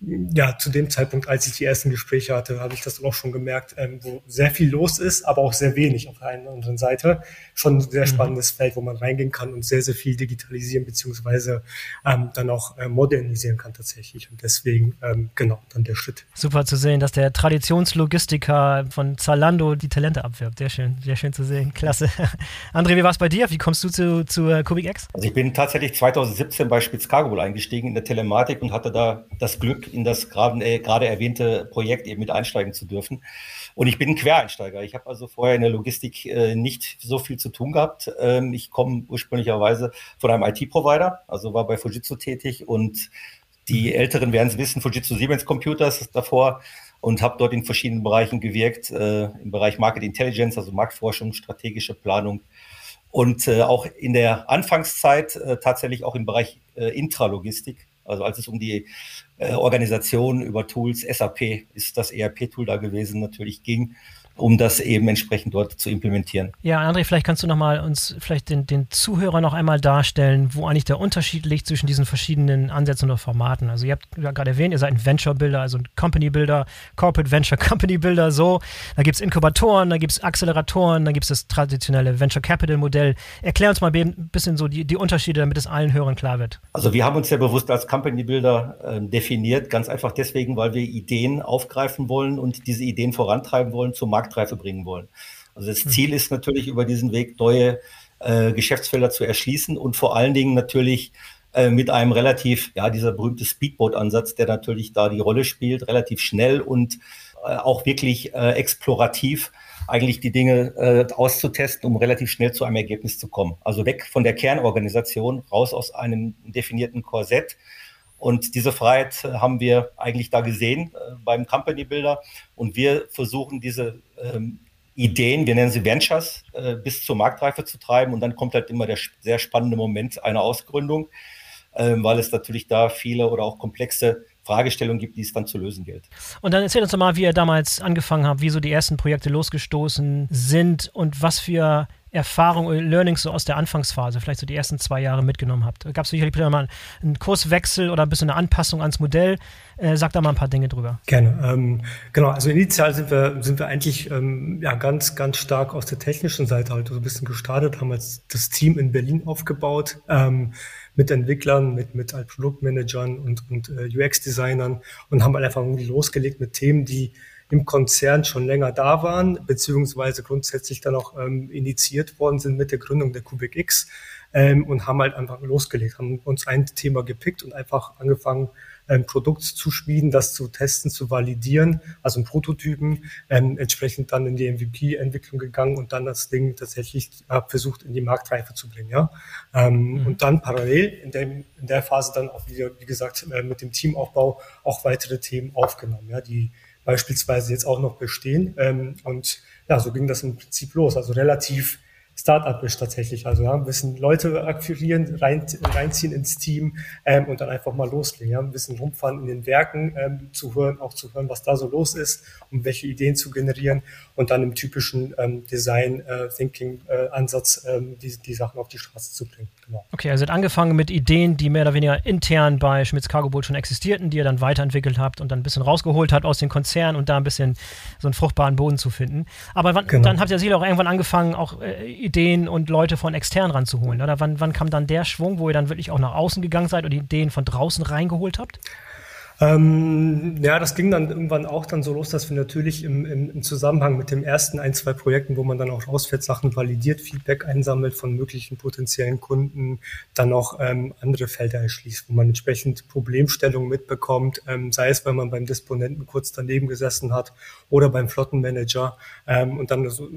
ja, 0.05 0.59
zu 0.59 0.71
dem 0.71 0.91
Zeitpunkt, 0.91 1.29
als 1.29 1.47
ich 1.47 1.57
die 1.57 1.65
ersten 1.65 1.91
Gespräche 1.91 2.35
hatte, 2.35 2.59
habe 2.61 2.75
ich 2.75 2.81
das 2.81 2.97
dann 2.97 3.07
auch 3.07 3.15
schon 3.15 3.31
gemerkt, 3.31 3.75
ähm, 3.79 4.01
wo 4.03 4.23
sehr 4.27 4.51
viel 4.51 4.69
los 4.69 4.99
ist, 4.99 5.23
aber 5.23 5.43
auch 5.43 5.53
sehr 5.53 5.77
wenig 5.77 6.09
auf 6.09 6.19
der 6.19 6.29
einen 6.29 6.43
oder 6.43 6.55
anderen 6.55 6.77
Seite. 6.77 7.23
Schon 7.55 7.77
ein 7.77 7.81
sehr 7.81 8.03
mhm. 8.03 8.07
spannendes 8.07 8.53
mhm. 8.53 8.57
Feld, 8.57 8.77
wo 8.77 8.81
man 8.81 8.97
reingehen 8.97 9.31
kann 9.31 9.53
und 9.53 9.65
sehr, 9.65 9.81
sehr 9.81 9.95
viel 9.95 10.17
digitalisieren 10.17 10.85
beziehungsweise 10.85 11.63
ähm, 12.05 12.31
dann 12.35 12.51
auch 12.51 12.77
äh, 12.79 12.89
modernisieren 12.89 13.57
kann 13.57 13.75
tatsächlich. 13.75 14.31
Und 14.31 14.43
deswegen, 14.43 14.97
ähm, 15.03 15.31
genau, 15.37 15.63
dann 15.73 15.85
der 15.85 15.95
Schritt. 15.95 16.27
Super 16.35 16.65
zu 16.65 16.77
sehen, 16.77 16.99
dass 16.99 17.13
der 17.13 17.33
Traditionslogistiker 17.33 18.87
von 18.91 19.19
Zalando 19.19 19.77
die 19.77 19.89
Talente 19.89 20.25
abwirbt. 20.25 20.59
Sehr 20.59 20.71
schön, 20.71 20.97
sehr 21.05 21.17
schön 21.17 21.33
zu 21.33 21.45
sehen. 21.45 21.73
Klasse. 21.75 22.11
André, 22.73 22.97
wie 22.97 23.05
war 23.05 23.11
es 23.11 23.19
bei 23.19 23.29
dir? 23.29 23.51
Wie 23.51 23.59
kommst 23.59 23.85
du 23.85 23.89
zu, 23.89 24.25
zu 24.25 24.47
uh, 24.47 24.63
CubicX? 24.65 25.07
Also 25.13 25.29
ich 25.29 25.35
bin 25.35 25.55
tatsächlich 25.55 25.95
2017 25.95 26.69
bei 26.69 26.81
Spitz 26.81 27.09
Cargo 27.09 27.39
eingestiegen 27.39 27.89
in 27.89 27.95
der 27.95 28.05
Telematik 28.05 28.63
und 28.63 28.73
hatte 28.73 28.91
da 28.91 29.25
das 29.39 29.61
Glück, 29.61 29.92
in 29.93 30.05
das 30.05 30.31
gerade, 30.31 30.65
äh, 30.65 30.79
gerade 30.79 31.07
erwähnte 31.07 31.67
Projekt 31.67 32.07
eben 32.07 32.21
mit 32.21 32.31
einsteigen 32.31 32.73
zu 32.73 32.87
dürfen. 32.87 33.23
Und 33.75 33.87
ich 33.87 33.99
bin 33.99 34.11
ein 34.11 34.17
Quereinsteiger. 34.17 34.83
Ich 34.83 34.95
habe 34.95 35.07
also 35.07 35.27
vorher 35.27 35.55
in 35.55 35.63
der 35.63 35.71
Logistik 35.71 36.27
äh, 36.27 36.55
nicht 36.55 36.97
so 37.01 37.19
viel 37.19 37.39
zu 37.39 37.49
tun 37.51 37.73
gehabt. 37.73 38.11
Ähm, 38.21 38.53
ich 38.53 38.71
komme 38.71 39.05
ursprünglicherweise 39.09 39.93
von 40.19 40.31
einem 40.31 40.43
IT-Provider, 40.43 41.21
also 41.29 41.55
war 41.55 41.67
bei 41.67 41.77
Fujitsu 41.77 42.17
tätig 42.17 42.69
und 42.69 43.11
die. 43.69 43.95
Älteren 43.95 44.33
werden 44.33 44.49
es 44.49 44.59
wissen, 44.59 44.83
Fujitsu 44.83 45.15
Siemens 45.15 45.45
Computers 45.45 46.11
davor 46.13 46.63
und 47.01 47.23
habe 47.23 47.37
dort 47.39 47.53
in 47.53 47.65
verschiedenen 47.65 48.03
Bereichen 48.03 48.41
gewirkt, 48.41 48.91
äh, 48.91 49.25
im 49.25 49.51
Bereich 49.51 49.79
Market 49.79 50.03
Intelligence, 50.03 50.59
also 50.59 50.73
Marktforschung, 50.73 51.33
strategische 51.33 51.95
Planung 51.95 52.41
und 53.13 53.47
äh, 53.47 53.63
auch 53.63 53.87
in 53.87 54.15
der 54.15 54.51
Anfangszeit 54.51 55.37
äh, 55.37 55.59
tatsächlich 55.59 56.03
auch 56.03 56.15
im 56.15 56.25
Bereich 56.25 56.59
äh, 56.75 56.89
Intralogistik, 56.99 57.87
also 58.05 58.25
als 58.25 58.39
es 58.39 58.49
um 58.49 58.59
die 58.59 58.87
äh, 59.39 59.55
Organisation 59.55 60.43
über 60.43 60.67
Tools, 60.67 61.01
SAP 61.03 61.67
ist 61.75 61.97
das 61.97 62.11
ERP-Tool 62.11 62.67
da 62.67 62.77
gewesen, 62.77 63.21
natürlich 63.21 63.63
ging 63.63 63.95
um 64.37 64.59
das 64.59 64.81
eben 64.81 65.09
entsprechend 65.09 65.55
dort 65.55 65.73
zu 65.73 65.91
implementieren. 65.91 66.53
Ja, 66.63 66.81
André, 66.81 67.05
vielleicht 67.05 67.27
kannst 67.27 67.43
du 67.43 67.47
noch 67.47 67.57
mal 67.57 67.81
uns 67.81 68.17
vielleicht 68.19 68.51
den, 68.51 68.67
den 68.67 68.91
Zuhörer 68.91 69.41
noch 69.41 69.55
einmal 69.55 69.81
darstellen, 69.81 70.51
wo 70.53 70.67
eigentlich 70.67 70.85
der 70.85 71.01
Unterschied 71.01 71.47
liegt 71.47 71.67
zwischen 71.67 71.87
diesen 71.87 72.07
verschiedenen 72.07 72.71
Ansätzen 72.71 73.11
oder 73.11 73.19
Formaten. 73.19 73.71
Also 73.71 73.87
ihr 73.87 73.93
habt 73.93 74.07
ja 74.17 74.31
gerade 74.31 74.51
erwähnt, 74.51 74.73
ihr 74.73 74.79
seid 74.79 74.93
ein 74.93 75.05
Venture-Builder, 75.05 75.61
also 75.61 75.79
ein 75.79 75.89
Company-Builder, 75.97 76.67
Corporate 76.97 77.31
Venture 77.31 77.59
Company-Builder, 77.59 78.31
so. 78.31 78.61
Da 78.97 79.03
gibt 79.03 79.17
es 79.17 79.21
Inkubatoren, 79.21 79.91
da 79.91 79.99
gibt 79.99 80.13
es 80.13 80.23
Acceleratoren, 80.23 81.05
da 81.05 81.13
gibt 81.13 81.25
es 81.25 81.29
das 81.29 81.47
traditionelle 81.49 82.21
Venture 82.21 82.43
Capital-Modell. 82.43 83.15
Erklär 83.43 83.71
uns 83.71 83.81
mal 83.81 83.95
ein 83.95 84.31
bisschen 84.33 84.57
so 84.57 84.69
die, 84.69 84.85
die 84.85 84.97
Unterschiede, 84.97 85.41
damit 85.41 85.59
es 85.59 85.67
allen 85.67 85.93
Hörern 85.93 86.15
klar 86.15 86.39
wird. 86.39 86.61
Also 86.73 86.93
wir 86.93 87.05
haben 87.05 87.17
uns 87.17 87.31
ja 87.31 87.37
bewusst 87.37 87.71
als 87.71 87.87
Company-Builder 87.87 88.79
äh, 88.85 89.01
definiert, 89.01 89.71
ganz 89.71 89.89
einfach 89.89 90.13
deswegen, 90.13 90.57
weil 90.57 90.75
wir 90.75 90.83
Ideen 90.83 91.43
aufgreifen 91.43 92.09
wollen 92.09 92.39
und 92.39 92.67
diese 92.67 92.85
Ideen 92.85 93.13
vorantreiben 93.13 93.73
wollen 93.73 93.95
zum 93.95 94.11
Markt 94.11 94.22
Marktreife 94.23 94.57
bringen 94.57 94.85
wollen. 94.85 95.09
Also 95.55 95.69
das 95.69 95.85
Ziel 95.85 96.09
mhm. 96.09 96.15
ist 96.15 96.31
natürlich 96.31 96.69
über 96.69 96.85
diesen 96.85 97.13
Weg 97.13 97.39
neue 97.39 97.81
äh, 98.21 98.53
Geschäftsfelder 98.53 99.11
zu 99.11 99.25
erschließen 99.25 99.77
und 99.77 99.97
vor 99.97 100.17
allen 100.17 100.35
Dingen 100.35 100.55
natürlich 100.55 101.13
äh, 101.55 101.69
mit 101.69 101.91
einem 101.91 102.13
relativ, 102.13 102.73
ja, 102.75 102.89
dieser 102.89 103.13
berühmte 103.13 103.45
Speedboat-Ansatz, 103.45 104.35
der 104.35 104.47
natürlich 104.47 104.93
da 104.93 105.09
die 105.09 105.21
Rolle 105.21 105.45
spielt, 105.45 105.87
relativ 105.89 106.21
schnell 106.21 106.61
und 106.61 106.99
äh, 107.45 107.57
auch 107.57 107.85
wirklich 107.85 108.35
äh, 108.35 108.53
explorativ 108.53 109.53
eigentlich 109.89 110.21
die 110.21 110.33
Dinge 110.33 110.73
äh, 110.77 111.13
auszutesten, 111.13 111.91
um 111.91 111.97
relativ 111.97 112.31
schnell 112.31 112.53
zu 112.53 112.65
einem 112.65 112.77
Ergebnis 112.77 113.19
zu 113.19 113.29
kommen. 113.29 113.57
Also 113.63 113.85
weg 113.85 114.07
von 114.07 114.25
der 114.25 114.35
Kernorganisation, 114.35 115.43
raus 115.51 115.75
aus 115.75 115.93
einem 115.93 116.35
definierten 116.45 117.03
Korsett 117.03 117.59
und 118.23 118.55
diese 118.55 118.71
Freiheit 118.71 119.25
äh, 119.25 119.33
haben 119.33 119.59
wir 119.59 119.91
eigentlich 119.97 120.31
da 120.31 120.43
gesehen 120.43 120.93
äh, 120.95 121.17
beim 121.25 121.45
Company 121.45 121.83
Builder. 121.83 122.21
Und 122.55 122.77
wir 122.77 123.09
versuchen 123.11 123.61
diese 123.61 124.01
ähm, 124.17 124.61
Ideen, 124.95 125.45
wir 125.45 125.57
nennen 125.57 125.73
sie 125.73 125.85
Ventures, 125.85 126.45
äh, 126.53 126.77
bis 126.77 127.05
zur 127.05 127.17
Marktreife 127.17 127.65
zu 127.65 127.79
treiben. 127.79 128.15
Und 128.15 128.21
dann 128.21 128.37
kommt 128.37 128.55
halt 128.55 128.71
immer 128.71 128.87
der 128.87 128.97
sehr 129.19 129.41
spannende 129.41 129.77
Moment 129.77 130.23
einer 130.23 130.41
Ausgründung, 130.41 131.09
äh, 131.73 131.97
weil 131.97 132.21
es 132.21 132.31
natürlich 132.31 132.69
da 132.69 132.91
viele 132.91 133.29
oder 133.29 133.43
auch 133.43 133.59
komplexe 133.59 134.25
Fragestellungen 134.45 135.01
gibt, 135.01 135.17
die 135.17 135.23
es 135.23 135.33
dann 135.33 135.49
zu 135.49 135.59
lösen 135.59 135.85
gilt. 135.85 136.09
Und 136.43 136.55
dann 136.55 136.63
erzähl 136.63 136.83
uns 136.83 136.93
doch 136.93 136.99
mal, 136.99 137.17
wie 137.17 137.23
ihr 137.23 137.33
damals 137.33 137.81
angefangen 137.81 138.29
habt, 138.29 138.41
wie 138.41 138.51
so 138.51 138.61
die 138.61 138.71
ersten 138.71 138.99
Projekte 138.99 139.31
losgestoßen 139.31 140.29
sind 140.31 140.93
und 140.95 141.23
was 141.23 141.41
für 141.41 141.89
Erfahrung 142.13 142.71
Learnings 142.71 143.23
so 143.23 143.31
aus 143.31 143.45
der 143.47 143.57
Anfangsphase, 143.57 144.21
vielleicht 144.21 144.41
so 144.41 144.47
die 144.47 144.55
ersten 144.55 144.79
zwei 144.79 145.01
Jahre 145.01 145.25
mitgenommen 145.25 145.65
habt? 145.65 145.85
Gab 145.95 146.05
es 146.05 146.11
sicherlich 146.11 146.37
mal 146.37 146.69
einen 147.03 147.19
Kurswechsel 147.19 147.89
oder 147.89 148.03
ein 148.03 148.11
bisschen 148.11 148.29
eine 148.29 148.39
Anpassung 148.39 148.83
ans 148.83 149.01
Modell? 149.01 149.39
Äh, 149.79 149.97
sag 149.97 150.13
da 150.13 150.21
mal 150.21 150.29
ein 150.29 150.35
paar 150.35 150.49
Dinge 150.49 150.69
drüber. 150.69 151.01
Gerne. 151.07 151.41
Ähm, 151.43 151.81
genau, 152.13 152.29
also 152.29 152.51
initial 152.51 152.93
sind 152.93 153.11
wir, 153.11 153.43
sind 153.43 153.59
wir 153.59 153.67
eigentlich 153.67 154.11
ähm, 154.11 154.61
ja, 154.63 154.75
ganz, 154.75 155.15
ganz 155.15 155.39
stark 155.39 155.75
aus 155.75 155.87
der 155.87 155.99
technischen 155.99 156.47
Seite 156.47 156.75
halt 156.75 156.89
so 156.89 156.97
ein 156.97 157.03
bisschen 157.03 157.27
gestartet, 157.27 157.81
haben 157.81 157.91
jetzt 157.93 158.33
das 158.35 158.51
Team 158.51 158.79
in 158.79 158.93
Berlin 158.93 159.23
aufgebaut. 159.27 159.99
Ähm, 160.09 160.53
mit 160.95 161.11
Entwicklern, 161.11 161.75
mit, 161.75 161.95
mit 161.95 162.15
Produktmanagern 162.29 163.19
und, 163.19 163.51
und 163.51 163.71
äh, 163.71 163.89
UX-Designern 163.89 164.83
und 165.09 165.25
haben 165.25 165.35
halt 165.35 165.47
einfach 165.47 165.63
irgendwie 165.63 165.87
losgelegt 165.87 166.41
mit 166.41 166.53
Themen, 166.53 166.85
die 166.85 167.13
im 167.53 167.67
Konzern 167.67 168.25
schon 168.25 168.47
länger 168.47 168.73
da 168.73 169.03
waren, 169.03 169.39
beziehungsweise 169.47 170.23
grundsätzlich 170.23 170.81
dann 170.81 170.95
auch 170.95 171.19
ähm, 171.19 171.51
initiiert 171.51 172.19
worden 172.19 172.39
sind 172.39 172.57
mit 172.57 172.71
der 172.71 172.79
Gründung 172.79 173.13
der 173.13 173.21
Kubik 173.21 173.57
X 173.57 173.89
ähm, 174.33 174.65
und 174.65 174.87
haben 174.87 175.03
halt 175.03 175.13
einfach 175.13 175.39
losgelegt, 175.43 175.99
haben 175.99 176.19
uns 176.21 176.47
ein 176.47 176.65
Thema 176.65 177.05
gepickt 177.05 177.43
und 177.43 177.53
einfach 177.53 178.01
angefangen, 178.01 178.49
ein 178.87 179.05
Produkt 179.05 179.43
zu 179.43 179.71
schmieden, 179.71 180.11
das 180.11 180.33
zu 180.33 180.49
testen, 180.49 180.91
zu 180.91 181.11
validieren, 181.11 181.83
also 182.01 182.21
ein 182.21 182.25
Prototypen, 182.25 183.05
ähm, 183.29 183.59
entsprechend 183.59 184.13
dann 184.13 184.27
in 184.27 184.37
die 184.37 184.51
MVP-Entwicklung 184.51 185.39
gegangen 185.39 185.77
und 185.77 185.93
dann 185.93 186.07
das 186.07 186.31
Ding 186.31 186.57
tatsächlich 186.57 187.11
äh, 187.29 187.43
versucht 187.47 187.83
in 187.83 187.93
die 187.93 188.01
Marktreife 188.01 188.55
zu 188.55 188.71
bringen. 188.71 188.89
Ja? 188.89 189.11
Ähm, 189.53 190.01
mhm. 190.01 190.07
Und 190.07 190.23
dann 190.23 190.41
parallel 190.41 190.87
in, 190.87 191.11
dem, 191.11 191.45
in 191.61 191.67
der 191.67 191.83
Phase 191.83 192.13
dann 192.15 192.31
auch 192.31 192.49
wieder, 192.49 192.71
wie 192.81 192.87
gesagt, 192.87 193.27
äh, 193.31 193.43
mit 193.43 193.61
dem 193.61 193.73
Teamaufbau 193.73 194.41
auch 194.65 194.87
weitere 194.87 195.21
Themen 195.21 195.53
aufgenommen, 195.55 196.09
ja, 196.09 196.23
die 196.23 196.51
beispielsweise 196.85 197.53
jetzt 197.53 197.65
auch 197.65 197.81
noch 197.81 197.97
bestehen. 197.97 198.55
Ähm, 198.59 198.97
und 199.05 199.41
ja, 199.69 199.79
so 199.79 199.93
ging 199.93 200.07
das 200.07 200.23
im 200.23 200.37
Prinzip 200.37 200.75
los. 200.75 200.97
Also 200.97 201.13
relativ 201.13 201.79
Startup 202.15 202.63
ist 202.63 202.77
tatsächlich. 202.77 203.27
Also 203.27 203.43
ja, 203.43 203.55
ein 203.55 203.65
bisschen 203.65 203.97
Leute 203.97 204.45
akquirieren, 204.45 205.17
rein, 205.17 205.45
reinziehen 205.63 206.13
ins 206.13 206.37
Team 206.37 206.77
ähm, 207.05 207.27
und 207.27 207.41
dann 207.41 207.49
einfach 207.49 207.73
mal 207.73 207.89
loslegen. 207.89 208.33
Ja, 208.33 208.39
ein 208.41 208.51
bisschen 208.51 208.79
rumfahren 208.79 209.21
in 209.21 209.27
den 209.27 209.47
Werken, 209.47 209.95
ähm, 209.97 210.29
zu 210.33 210.55
hören, 210.55 210.81
auch 210.81 210.95
zu 210.95 211.13
hören, 211.15 211.29
was 211.29 211.43
da 211.43 211.57
so 211.57 211.69
los 211.69 211.95
ist, 211.95 212.25
um 212.51 212.65
welche 212.65 212.87
Ideen 212.87 213.17
zu 213.17 213.31
generieren 213.31 213.83
und 214.15 214.31
dann 214.31 214.43
im 214.43 214.55
typischen 214.55 215.15
ähm, 215.19 215.47
Design 215.47 216.01
äh, 216.01 216.29
Thinking 216.29 216.81
äh, 216.89 217.09
Ansatz 217.11 217.65
ähm, 217.67 217.99
die, 217.99 218.17
die 218.19 218.35
Sachen 218.35 218.61
auf 218.61 218.69
die 218.69 218.79
Straße 218.79 219.13
zu 219.13 219.27
bringen. 219.27 219.49
Genau. 219.67 219.85
Okay, 219.93 220.11
also 220.11 220.27
angefangen 220.27 220.77
mit 220.77 220.91
Ideen, 220.91 221.37
die 221.37 221.49
mehr 221.49 221.63
oder 221.63 221.75
weniger 221.75 222.05
intern 222.05 222.59
bei 222.59 222.85
Schmitz 222.85 223.09
Cargo 223.09 223.31
Boot 223.31 223.47
schon 223.47 223.57
existierten, 223.57 224.11
die 224.11 224.19
ihr 224.19 224.25
dann 224.25 224.41
weiterentwickelt 224.41 224.99
habt 224.99 225.21
und 225.21 225.33
dann 225.33 225.41
ein 225.41 225.43
bisschen 225.43 225.63
rausgeholt 225.63 226.13
habt 226.13 226.27
aus 226.27 226.39
den 226.39 226.49
Konzernen 226.49 226.97
und 226.97 227.09
da 227.09 227.17
ein 227.17 227.25
bisschen 227.25 227.55
so 227.99 228.09
einen 228.09 228.15
fruchtbaren 228.15 228.57
Boden 228.57 228.77
zu 228.77 228.91
finden. 228.91 229.27
Aber 229.55 229.75
wann, 229.75 229.87
genau. 229.87 230.03
dann 230.03 230.21
habt 230.21 230.31
ihr 230.31 230.39
sicher 230.39 230.57
auch 230.57 230.63
irgendwann 230.63 230.87
angefangen, 230.87 231.35
auch 231.35 231.61
äh, 231.61 232.02
Ideen 232.03 232.49
und 232.49 232.69
Leute 232.69 232.97
von 232.97 233.15
extern 233.15 233.51
ranzuholen, 233.51 234.03
oder? 234.03 234.19
Wann, 234.21 234.41
wann 234.41 234.53
kam 234.53 234.71
dann 234.71 234.87
der 234.87 235.05
Schwung, 235.05 235.39
wo 235.39 235.49
ihr 235.49 235.55
dann 235.55 235.69
wirklich 235.69 235.91
auch 235.91 235.99
nach 235.99 236.15
außen 236.15 236.43
gegangen 236.43 236.69
seid 236.69 236.85
und 236.85 236.93
Ideen 236.93 237.31
von 237.31 237.45
draußen 237.45 237.85
reingeholt 237.85 238.39
habt? 238.39 238.59
Ähm, 239.41 240.37
ja, 240.41 240.59
das 240.59 240.75
ging 240.75 240.91
dann 240.91 241.09
irgendwann 241.09 241.47
auch 241.47 241.67
dann 241.67 241.83
so 241.83 241.93
los, 241.95 242.11
dass 242.11 242.31
wir 242.31 242.37
natürlich 242.37 242.85
im, 242.85 243.05
im, 243.05 243.31
im, 243.31 243.43
Zusammenhang 243.43 243.97
mit 243.97 244.11
dem 244.11 244.23
ersten 244.23 244.61
ein, 244.61 244.75
zwei 244.75 244.93
Projekten, 244.93 245.37
wo 245.37 245.43
man 245.43 245.59
dann 245.59 245.71
auch 245.71 245.89
rausfährt, 245.89 246.23
Sachen 246.23 246.55
validiert, 246.55 247.01
Feedback 247.01 247.45
einsammelt 247.45 247.95
von 247.95 248.15
möglichen 248.15 248.57
potenziellen 248.57 249.21
Kunden, 249.21 249.81
dann 250.15 250.33
auch 250.33 250.61
ähm, 250.61 250.95
andere 251.01 251.27
Felder 251.27 251.61
erschließt, 251.61 252.09
wo 252.09 252.13
man 252.13 252.29
entsprechend 252.29 252.87
Problemstellungen 252.89 253.69
mitbekommt, 253.69 254.43
ähm, 254.47 254.71
sei 254.71 254.91
es, 254.91 255.05
weil 255.05 255.15
man 255.15 255.31
beim 255.31 255.47
Disponenten 255.47 256.07
kurz 256.07 256.33
daneben 256.33 256.69
gesessen 256.69 257.13
hat 257.13 257.33
oder 257.69 257.89
beim 257.89 258.09
Flottenmanager 258.09 258.97
ähm, 259.27 259.59
und 259.59 259.71
dann 259.71 259.89
so 259.91 260.09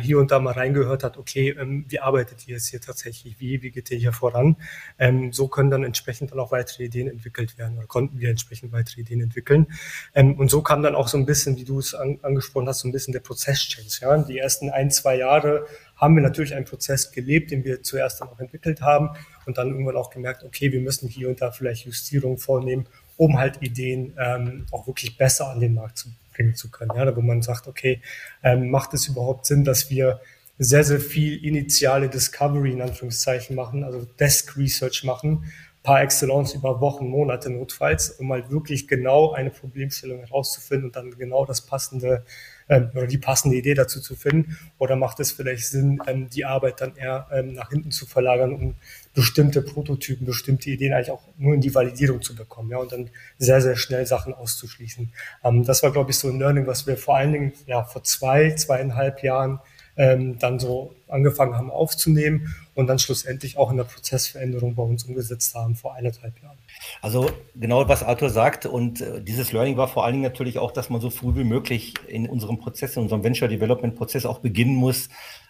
hier 0.00 0.18
und 0.18 0.30
da 0.30 0.40
mal 0.40 0.54
reingehört 0.54 1.04
hat, 1.04 1.18
okay, 1.18 1.54
ähm, 1.58 1.84
wie 1.88 2.00
arbeitet 2.00 2.48
ihr 2.48 2.54
jetzt 2.54 2.68
hier 2.68 2.80
tatsächlich, 2.80 3.38
wie, 3.38 3.62
wie 3.62 3.70
geht 3.70 3.90
ihr 3.90 3.98
hier 3.98 4.12
voran? 4.12 4.56
Ähm, 4.98 5.32
so 5.32 5.46
können 5.46 5.70
dann 5.70 5.84
entsprechend 5.84 6.32
dann 6.32 6.40
auch 6.40 6.50
weitere 6.50 6.84
Ideen 6.84 7.08
entwickelt 7.08 7.58
werden 7.58 7.78
oder 7.78 7.86
konnten 7.86 8.18
wir 8.18 8.30
entsprechend 8.30 8.71
weitere 8.72 9.02
Ideen 9.02 9.20
entwickeln. 9.20 9.66
Ähm, 10.14 10.38
und 10.38 10.50
so 10.50 10.62
kam 10.62 10.82
dann 10.82 10.94
auch 10.94 11.08
so 11.08 11.18
ein 11.18 11.26
bisschen, 11.26 11.56
wie 11.56 11.64
du 11.64 11.78
es 11.78 11.94
an, 11.94 12.18
angesprochen 12.22 12.68
hast, 12.68 12.80
so 12.80 12.88
ein 12.88 12.92
bisschen 12.92 13.12
der 13.12 13.20
Prozess-Change. 13.20 13.98
Ja? 14.00 14.18
Die 14.18 14.38
ersten 14.38 14.70
ein, 14.70 14.90
zwei 14.90 15.16
Jahre 15.16 15.66
haben 15.96 16.16
wir 16.16 16.22
natürlich 16.22 16.54
einen 16.54 16.64
Prozess 16.64 17.12
gelebt, 17.12 17.50
den 17.50 17.64
wir 17.64 17.82
zuerst 17.82 18.20
dann 18.20 18.28
auch 18.28 18.40
entwickelt 18.40 18.80
haben 18.80 19.10
und 19.46 19.58
dann 19.58 19.70
irgendwann 19.70 19.96
auch 19.96 20.10
gemerkt, 20.10 20.42
okay, 20.42 20.72
wir 20.72 20.80
müssen 20.80 21.08
hier 21.08 21.28
und 21.28 21.40
da 21.40 21.52
vielleicht 21.52 21.86
Justierungen 21.86 22.38
vornehmen, 22.38 22.86
um 23.16 23.38
halt 23.38 23.62
Ideen 23.62 24.14
ähm, 24.18 24.66
auch 24.72 24.86
wirklich 24.86 25.16
besser 25.16 25.48
an 25.48 25.60
den 25.60 25.74
Markt 25.74 25.98
zu 25.98 26.08
bringen 26.34 26.54
zu 26.54 26.70
können. 26.70 26.90
Ja? 26.96 27.14
Wo 27.14 27.20
man 27.20 27.42
sagt, 27.42 27.68
okay, 27.68 28.00
ähm, 28.42 28.70
macht 28.70 28.94
es 28.94 29.06
überhaupt 29.06 29.46
Sinn, 29.46 29.64
dass 29.64 29.90
wir 29.90 30.20
sehr, 30.58 30.84
sehr 30.84 31.00
viel 31.00 31.44
initiale 31.44 32.08
Discovery 32.08 32.72
in 32.72 32.82
Anführungszeichen 32.82 33.56
machen, 33.56 33.84
also 33.84 34.06
Desk 34.18 34.56
Research 34.56 35.04
machen 35.04 35.44
par 35.82 36.00
excellence 36.00 36.54
über 36.54 36.80
Wochen, 36.80 37.08
Monate 37.08 37.50
notfalls, 37.50 38.10
um 38.10 38.32
halt 38.32 38.50
wirklich 38.50 38.86
genau 38.86 39.32
eine 39.32 39.50
Problemstellung 39.50 40.20
herauszufinden 40.20 40.86
und 40.86 40.96
dann 40.96 41.10
genau 41.18 41.44
das 41.44 41.60
passende 41.62 42.24
ähm, 42.68 42.90
oder 42.94 43.06
die 43.06 43.18
passende 43.18 43.56
Idee 43.56 43.74
dazu 43.74 44.00
zu 44.00 44.14
finden? 44.14 44.56
Oder 44.78 44.96
macht 44.96 45.20
es 45.20 45.32
vielleicht 45.32 45.66
Sinn, 45.66 46.00
ähm, 46.06 46.28
die 46.30 46.44
Arbeit 46.44 46.80
dann 46.80 46.96
eher 46.96 47.26
ähm, 47.32 47.54
nach 47.54 47.70
hinten 47.70 47.90
zu 47.90 48.06
verlagern, 48.06 48.52
um 48.52 48.74
bestimmte 49.14 49.60
Prototypen, 49.62 50.26
bestimmte 50.26 50.70
Ideen 50.70 50.92
eigentlich 50.92 51.10
auch 51.10 51.22
nur 51.36 51.54
in 51.54 51.60
die 51.60 51.74
Validierung 51.74 52.22
zu 52.22 52.34
bekommen, 52.34 52.70
ja, 52.70 52.78
und 52.78 52.92
dann 52.92 53.10
sehr, 53.38 53.60
sehr 53.60 53.76
schnell 53.76 54.06
Sachen 54.06 54.34
auszuschließen. 54.34 55.12
Ähm, 55.44 55.64
das 55.64 55.82
war, 55.82 55.90
glaube 55.90 56.10
ich, 56.10 56.16
so 56.16 56.28
ein 56.28 56.38
Learning, 56.38 56.66
was 56.66 56.86
wir 56.86 56.96
vor 56.96 57.16
allen 57.16 57.32
Dingen 57.32 57.52
ja 57.66 57.84
vor 57.84 58.04
zwei, 58.04 58.52
zweieinhalb 58.52 59.22
Jahren 59.22 59.60
ähm, 59.96 60.38
dann 60.38 60.58
so 60.58 60.94
angefangen 61.08 61.56
haben 61.56 61.70
aufzunehmen 61.70 62.54
und 62.74 62.86
dann 62.86 62.98
schlussendlich 62.98 63.58
auch 63.58 63.70
in 63.70 63.76
der 63.76 63.84
Prozessveränderung 63.84 64.74
bei 64.74 64.82
uns 64.82 65.04
umgesetzt 65.04 65.54
haben 65.54 65.76
vor 65.76 65.94
eineinhalb 65.94 66.40
Jahren. 66.42 66.56
Also 67.02 67.30
genau, 67.54 67.88
was 67.88 68.02
Arthur 68.02 68.30
sagt 68.30 68.66
und 68.66 69.00
äh, 69.00 69.22
dieses 69.22 69.52
Learning 69.52 69.76
war 69.76 69.88
vor 69.88 70.04
allen 70.04 70.14
Dingen 70.14 70.24
natürlich 70.24 70.58
auch, 70.58 70.72
dass 70.72 70.88
man 70.88 71.00
so 71.00 71.10
früh 71.10 71.34
wie 71.34 71.44
möglich 71.44 71.94
in 72.08 72.28
unserem 72.28 72.58
Prozess, 72.58 72.96
in 72.96 73.02
unserem 73.02 73.22
Venture 73.22 73.48
Development 73.48 73.94
Prozess 73.94 74.24
auch 74.24 74.38
beginnen 74.38 74.74
muss, 74.74 75.08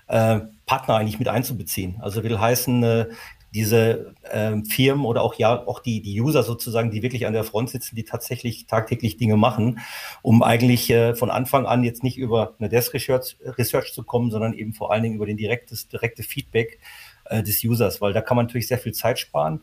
äh, 0.09 0.41
Partner 0.67 0.97
eigentlich 0.97 1.19
mit 1.19 1.29
einzubeziehen. 1.29 1.97
Also 2.01 2.25
will 2.25 2.39
heißen, 2.39 2.83
äh, 2.83 3.07
diese 3.55 4.15
ähm, 4.31 4.65
Firmen 4.65 5.05
oder 5.05 5.23
auch 5.23 5.35
ja 5.35 5.67
auch 5.67 5.81
die 5.81 6.01
die 6.01 6.21
User 6.21 6.43
sozusagen, 6.43 6.91
die 6.91 7.03
wirklich 7.03 7.27
an 7.27 7.33
der 7.33 7.45
Front 7.45 7.71
sitzen, 7.71 7.97
die 7.97 8.05
tatsächlich 8.05 8.67
tagtäglich 8.67 9.17
Dinge 9.17 9.37
machen, 9.37 9.81
um 10.23 10.43
eigentlich 10.43 10.89
äh, 10.91 11.15
von 11.15 11.31
Anfang 11.31 11.67
an 11.67 11.85
jetzt 11.85 12.03
nicht 12.03 12.17
über 12.17 12.55
eine 12.59 12.69
Desk 12.69 12.95
Research, 12.95 13.37
Research 13.59 13.93
zu 13.93 14.05
kommen, 14.05 14.31
sondern 14.31 14.55
eben 14.55 14.73
vor 14.73 14.93
allen 14.93 15.03
Dingen 15.03 15.17
über 15.17 15.27
den 15.27 15.37
direktes 15.37 15.89
direkte 15.89 16.23
Feedback 16.23 16.79
äh, 17.27 17.43
des 17.43 17.63
Users, 17.63 18.01
weil 18.01 18.13
da 18.13 18.23
kann 18.23 18.37
man 18.37 18.47
natürlich 18.47 18.69
sehr 18.69 18.79
viel 18.79 18.93
Zeit 18.93 19.19
sparen. 19.19 19.63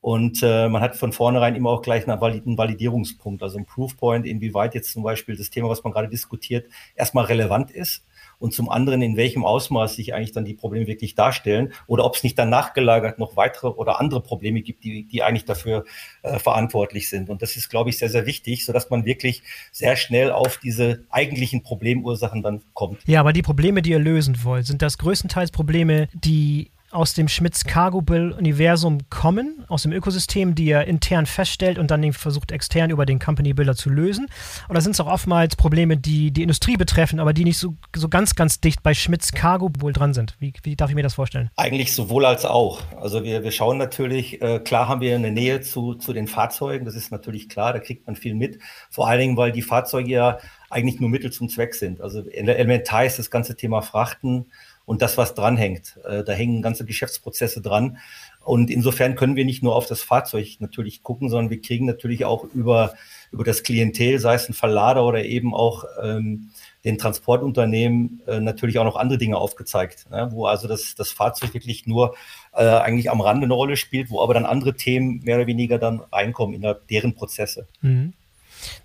Und 0.00 0.40
äh, 0.42 0.68
man 0.68 0.82
hat 0.82 0.94
von 0.94 1.12
vornherein 1.12 1.56
immer 1.56 1.70
auch 1.70 1.82
gleich 1.82 2.06
einen, 2.06 2.22
einen 2.22 2.58
Validierungspunkt, 2.58 3.42
also 3.42 3.58
ein 3.58 3.66
Proofpoint, 3.66 4.24
inwieweit 4.24 4.74
jetzt 4.74 4.92
zum 4.92 5.02
Beispiel 5.02 5.36
das 5.36 5.50
Thema, 5.50 5.68
was 5.68 5.82
man 5.82 5.92
gerade 5.92 6.08
diskutiert, 6.08 6.68
erstmal 6.94 7.24
relevant 7.24 7.72
ist 7.72 8.04
und 8.38 8.52
zum 8.52 8.68
anderen, 8.68 9.02
in 9.02 9.16
welchem 9.16 9.44
Ausmaß 9.44 9.96
sich 9.96 10.14
eigentlich 10.14 10.32
dann 10.32 10.44
die 10.44 10.54
Probleme 10.54 10.86
wirklich 10.86 11.14
darstellen 11.14 11.72
oder 11.86 12.04
ob 12.04 12.16
es 12.16 12.22
nicht 12.22 12.38
dann 12.38 12.50
nachgelagert 12.50 13.18
noch 13.18 13.36
weitere 13.36 13.68
oder 13.68 14.00
andere 14.00 14.20
Probleme 14.20 14.62
gibt, 14.62 14.84
die, 14.84 15.04
die 15.04 15.22
eigentlich 15.22 15.44
dafür 15.44 15.84
äh, 16.22 16.38
verantwortlich 16.38 17.08
sind. 17.08 17.30
Und 17.30 17.42
das 17.42 17.56
ist, 17.56 17.68
glaube 17.68 17.90
ich, 17.90 17.98
sehr, 17.98 18.10
sehr 18.10 18.26
wichtig, 18.26 18.64
sodass 18.64 18.90
man 18.90 19.04
wirklich 19.04 19.42
sehr 19.72 19.96
schnell 19.96 20.30
auf 20.30 20.58
diese 20.58 21.04
eigentlichen 21.10 21.62
Problemursachen 21.62 22.42
dann 22.42 22.62
kommt. 22.74 23.02
Ja, 23.06 23.20
aber 23.20 23.32
die 23.32 23.42
Probleme, 23.42 23.82
die 23.82 23.90
ihr 23.90 23.98
lösen 23.98 24.44
wollt, 24.44 24.66
sind 24.66 24.82
das 24.82 24.98
größtenteils 24.98 25.50
Probleme, 25.50 26.08
die 26.14 26.70
aus 26.96 27.12
dem 27.12 27.28
Schmitz 27.28 27.64
Cargo 27.64 28.00
Bill 28.00 28.32
Universum 28.32 28.98
kommen, 29.10 29.64
aus 29.68 29.82
dem 29.82 29.92
Ökosystem, 29.92 30.54
die 30.54 30.70
er 30.70 30.86
intern 30.86 31.26
feststellt 31.26 31.78
und 31.78 31.90
dann 31.90 32.12
versucht 32.14 32.50
extern 32.50 32.90
über 32.90 33.04
den 33.04 33.18
Company 33.18 33.52
Builder 33.52 33.76
zu 33.76 33.90
lösen? 33.90 34.28
Oder 34.70 34.80
sind 34.80 34.92
es 34.92 35.00
auch 35.00 35.06
oftmals 35.06 35.56
Probleme, 35.56 35.98
die 35.98 36.30
die 36.30 36.42
Industrie 36.42 36.76
betreffen, 36.76 37.20
aber 37.20 37.34
die 37.34 37.44
nicht 37.44 37.58
so, 37.58 37.74
so 37.94 38.08
ganz, 38.08 38.34
ganz 38.34 38.60
dicht 38.60 38.82
bei 38.82 38.94
Schmitz 38.94 39.32
Cargo 39.32 39.70
wohl 39.78 39.92
dran 39.92 40.14
sind? 40.14 40.36
Wie, 40.38 40.54
wie 40.62 40.74
darf 40.74 40.88
ich 40.88 40.96
mir 40.96 41.02
das 41.02 41.14
vorstellen? 41.14 41.50
Eigentlich 41.56 41.92
sowohl 41.92 42.24
als 42.24 42.46
auch. 42.46 42.80
Also 42.98 43.22
wir, 43.22 43.44
wir 43.44 43.52
schauen 43.52 43.76
natürlich, 43.76 44.40
äh, 44.40 44.58
klar 44.60 44.88
haben 44.88 45.02
wir 45.02 45.14
eine 45.14 45.30
Nähe 45.30 45.60
zu, 45.60 45.94
zu 45.94 46.14
den 46.14 46.26
Fahrzeugen, 46.26 46.86
das 46.86 46.94
ist 46.94 47.12
natürlich 47.12 47.50
klar, 47.50 47.74
da 47.74 47.78
kriegt 47.78 48.06
man 48.06 48.16
viel 48.16 48.34
mit. 48.34 48.58
Vor 48.90 49.06
allen 49.06 49.20
Dingen, 49.20 49.36
weil 49.36 49.52
die 49.52 49.62
Fahrzeuge 49.62 50.10
ja 50.10 50.38
eigentlich 50.70 50.98
nur 50.98 51.10
Mittel 51.10 51.30
zum 51.30 51.50
Zweck 51.50 51.74
sind. 51.74 52.00
Also 52.00 52.26
elementar 52.30 53.04
ist 53.04 53.18
das 53.18 53.30
ganze 53.30 53.54
Thema 53.54 53.82
Frachten 53.82 54.46
und 54.86 55.02
das, 55.02 55.18
was 55.18 55.34
dranhängt. 55.34 55.98
Äh, 56.04 56.24
da 56.24 56.32
hängen 56.32 56.62
ganze 56.62 56.86
Geschäftsprozesse 56.86 57.60
dran. 57.60 57.98
Und 58.44 58.70
insofern 58.70 59.16
können 59.16 59.34
wir 59.34 59.44
nicht 59.44 59.64
nur 59.64 59.74
auf 59.74 59.86
das 59.86 60.02
Fahrzeug 60.02 60.46
natürlich 60.60 61.02
gucken, 61.02 61.28
sondern 61.28 61.50
wir 61.50 61.60
kriegen 61.60 61.84
natürlich 61.84 62.24
auch 62.24 62.44
über, 62.54 62.94
über 63.32 63.42
das 63.42 63.64
Klientel, 63.64 64.20
sei 64.20 64.34
es 64.34 64.48
ein 64.48 64.54
Verlader 64.54 65.04
oder 65.04 65.24
eben 65.24 65.52
auch 65.52 65.84
ähm, 66.00 66.50
den 66.84 66.96
Transportunternehmen, 66.96 68.22
äh, 68.28 68.38
natürlich 68.38 68.78
auch 68.78 68.84
noch 68.84 68.94
andere 68.94 69.18
Dinge 69.18 69.36
aufgezeigt, 69.36 70.08
ne? 70.10 70.28
wo 70.30 70.46
also 70.46 70.68
das, 70.68 70.94
das 70.94 71.10
Fahrzeug 71.10 71.52
wirklich 71.52 71.88
nur 71.88 72.14
äh, 72.54 72.64
eigentlich 72.64 73.10
am 73.10 73.20
Rande 73.20 73.46
eine 73.46 73.54
Rolle 73.54 73.76
spielt, 73.76 74.10
wo 74.10 74.22
aber 74.22 74.34
dann 74.34 74.46
andere 74.46 74.74
Themen 74.74 75.20
mehr 75.24 75.36
oder 75.36 75.48
weniger 75.48 75.78
dann 75.78 76.00
reinkommen 76.12 76.54
in 76.54 76.62
der, 76.62 76.74
deren 76.74 77.14
Prozesse. 77.14 77.66
Mhm. 77.82 78.12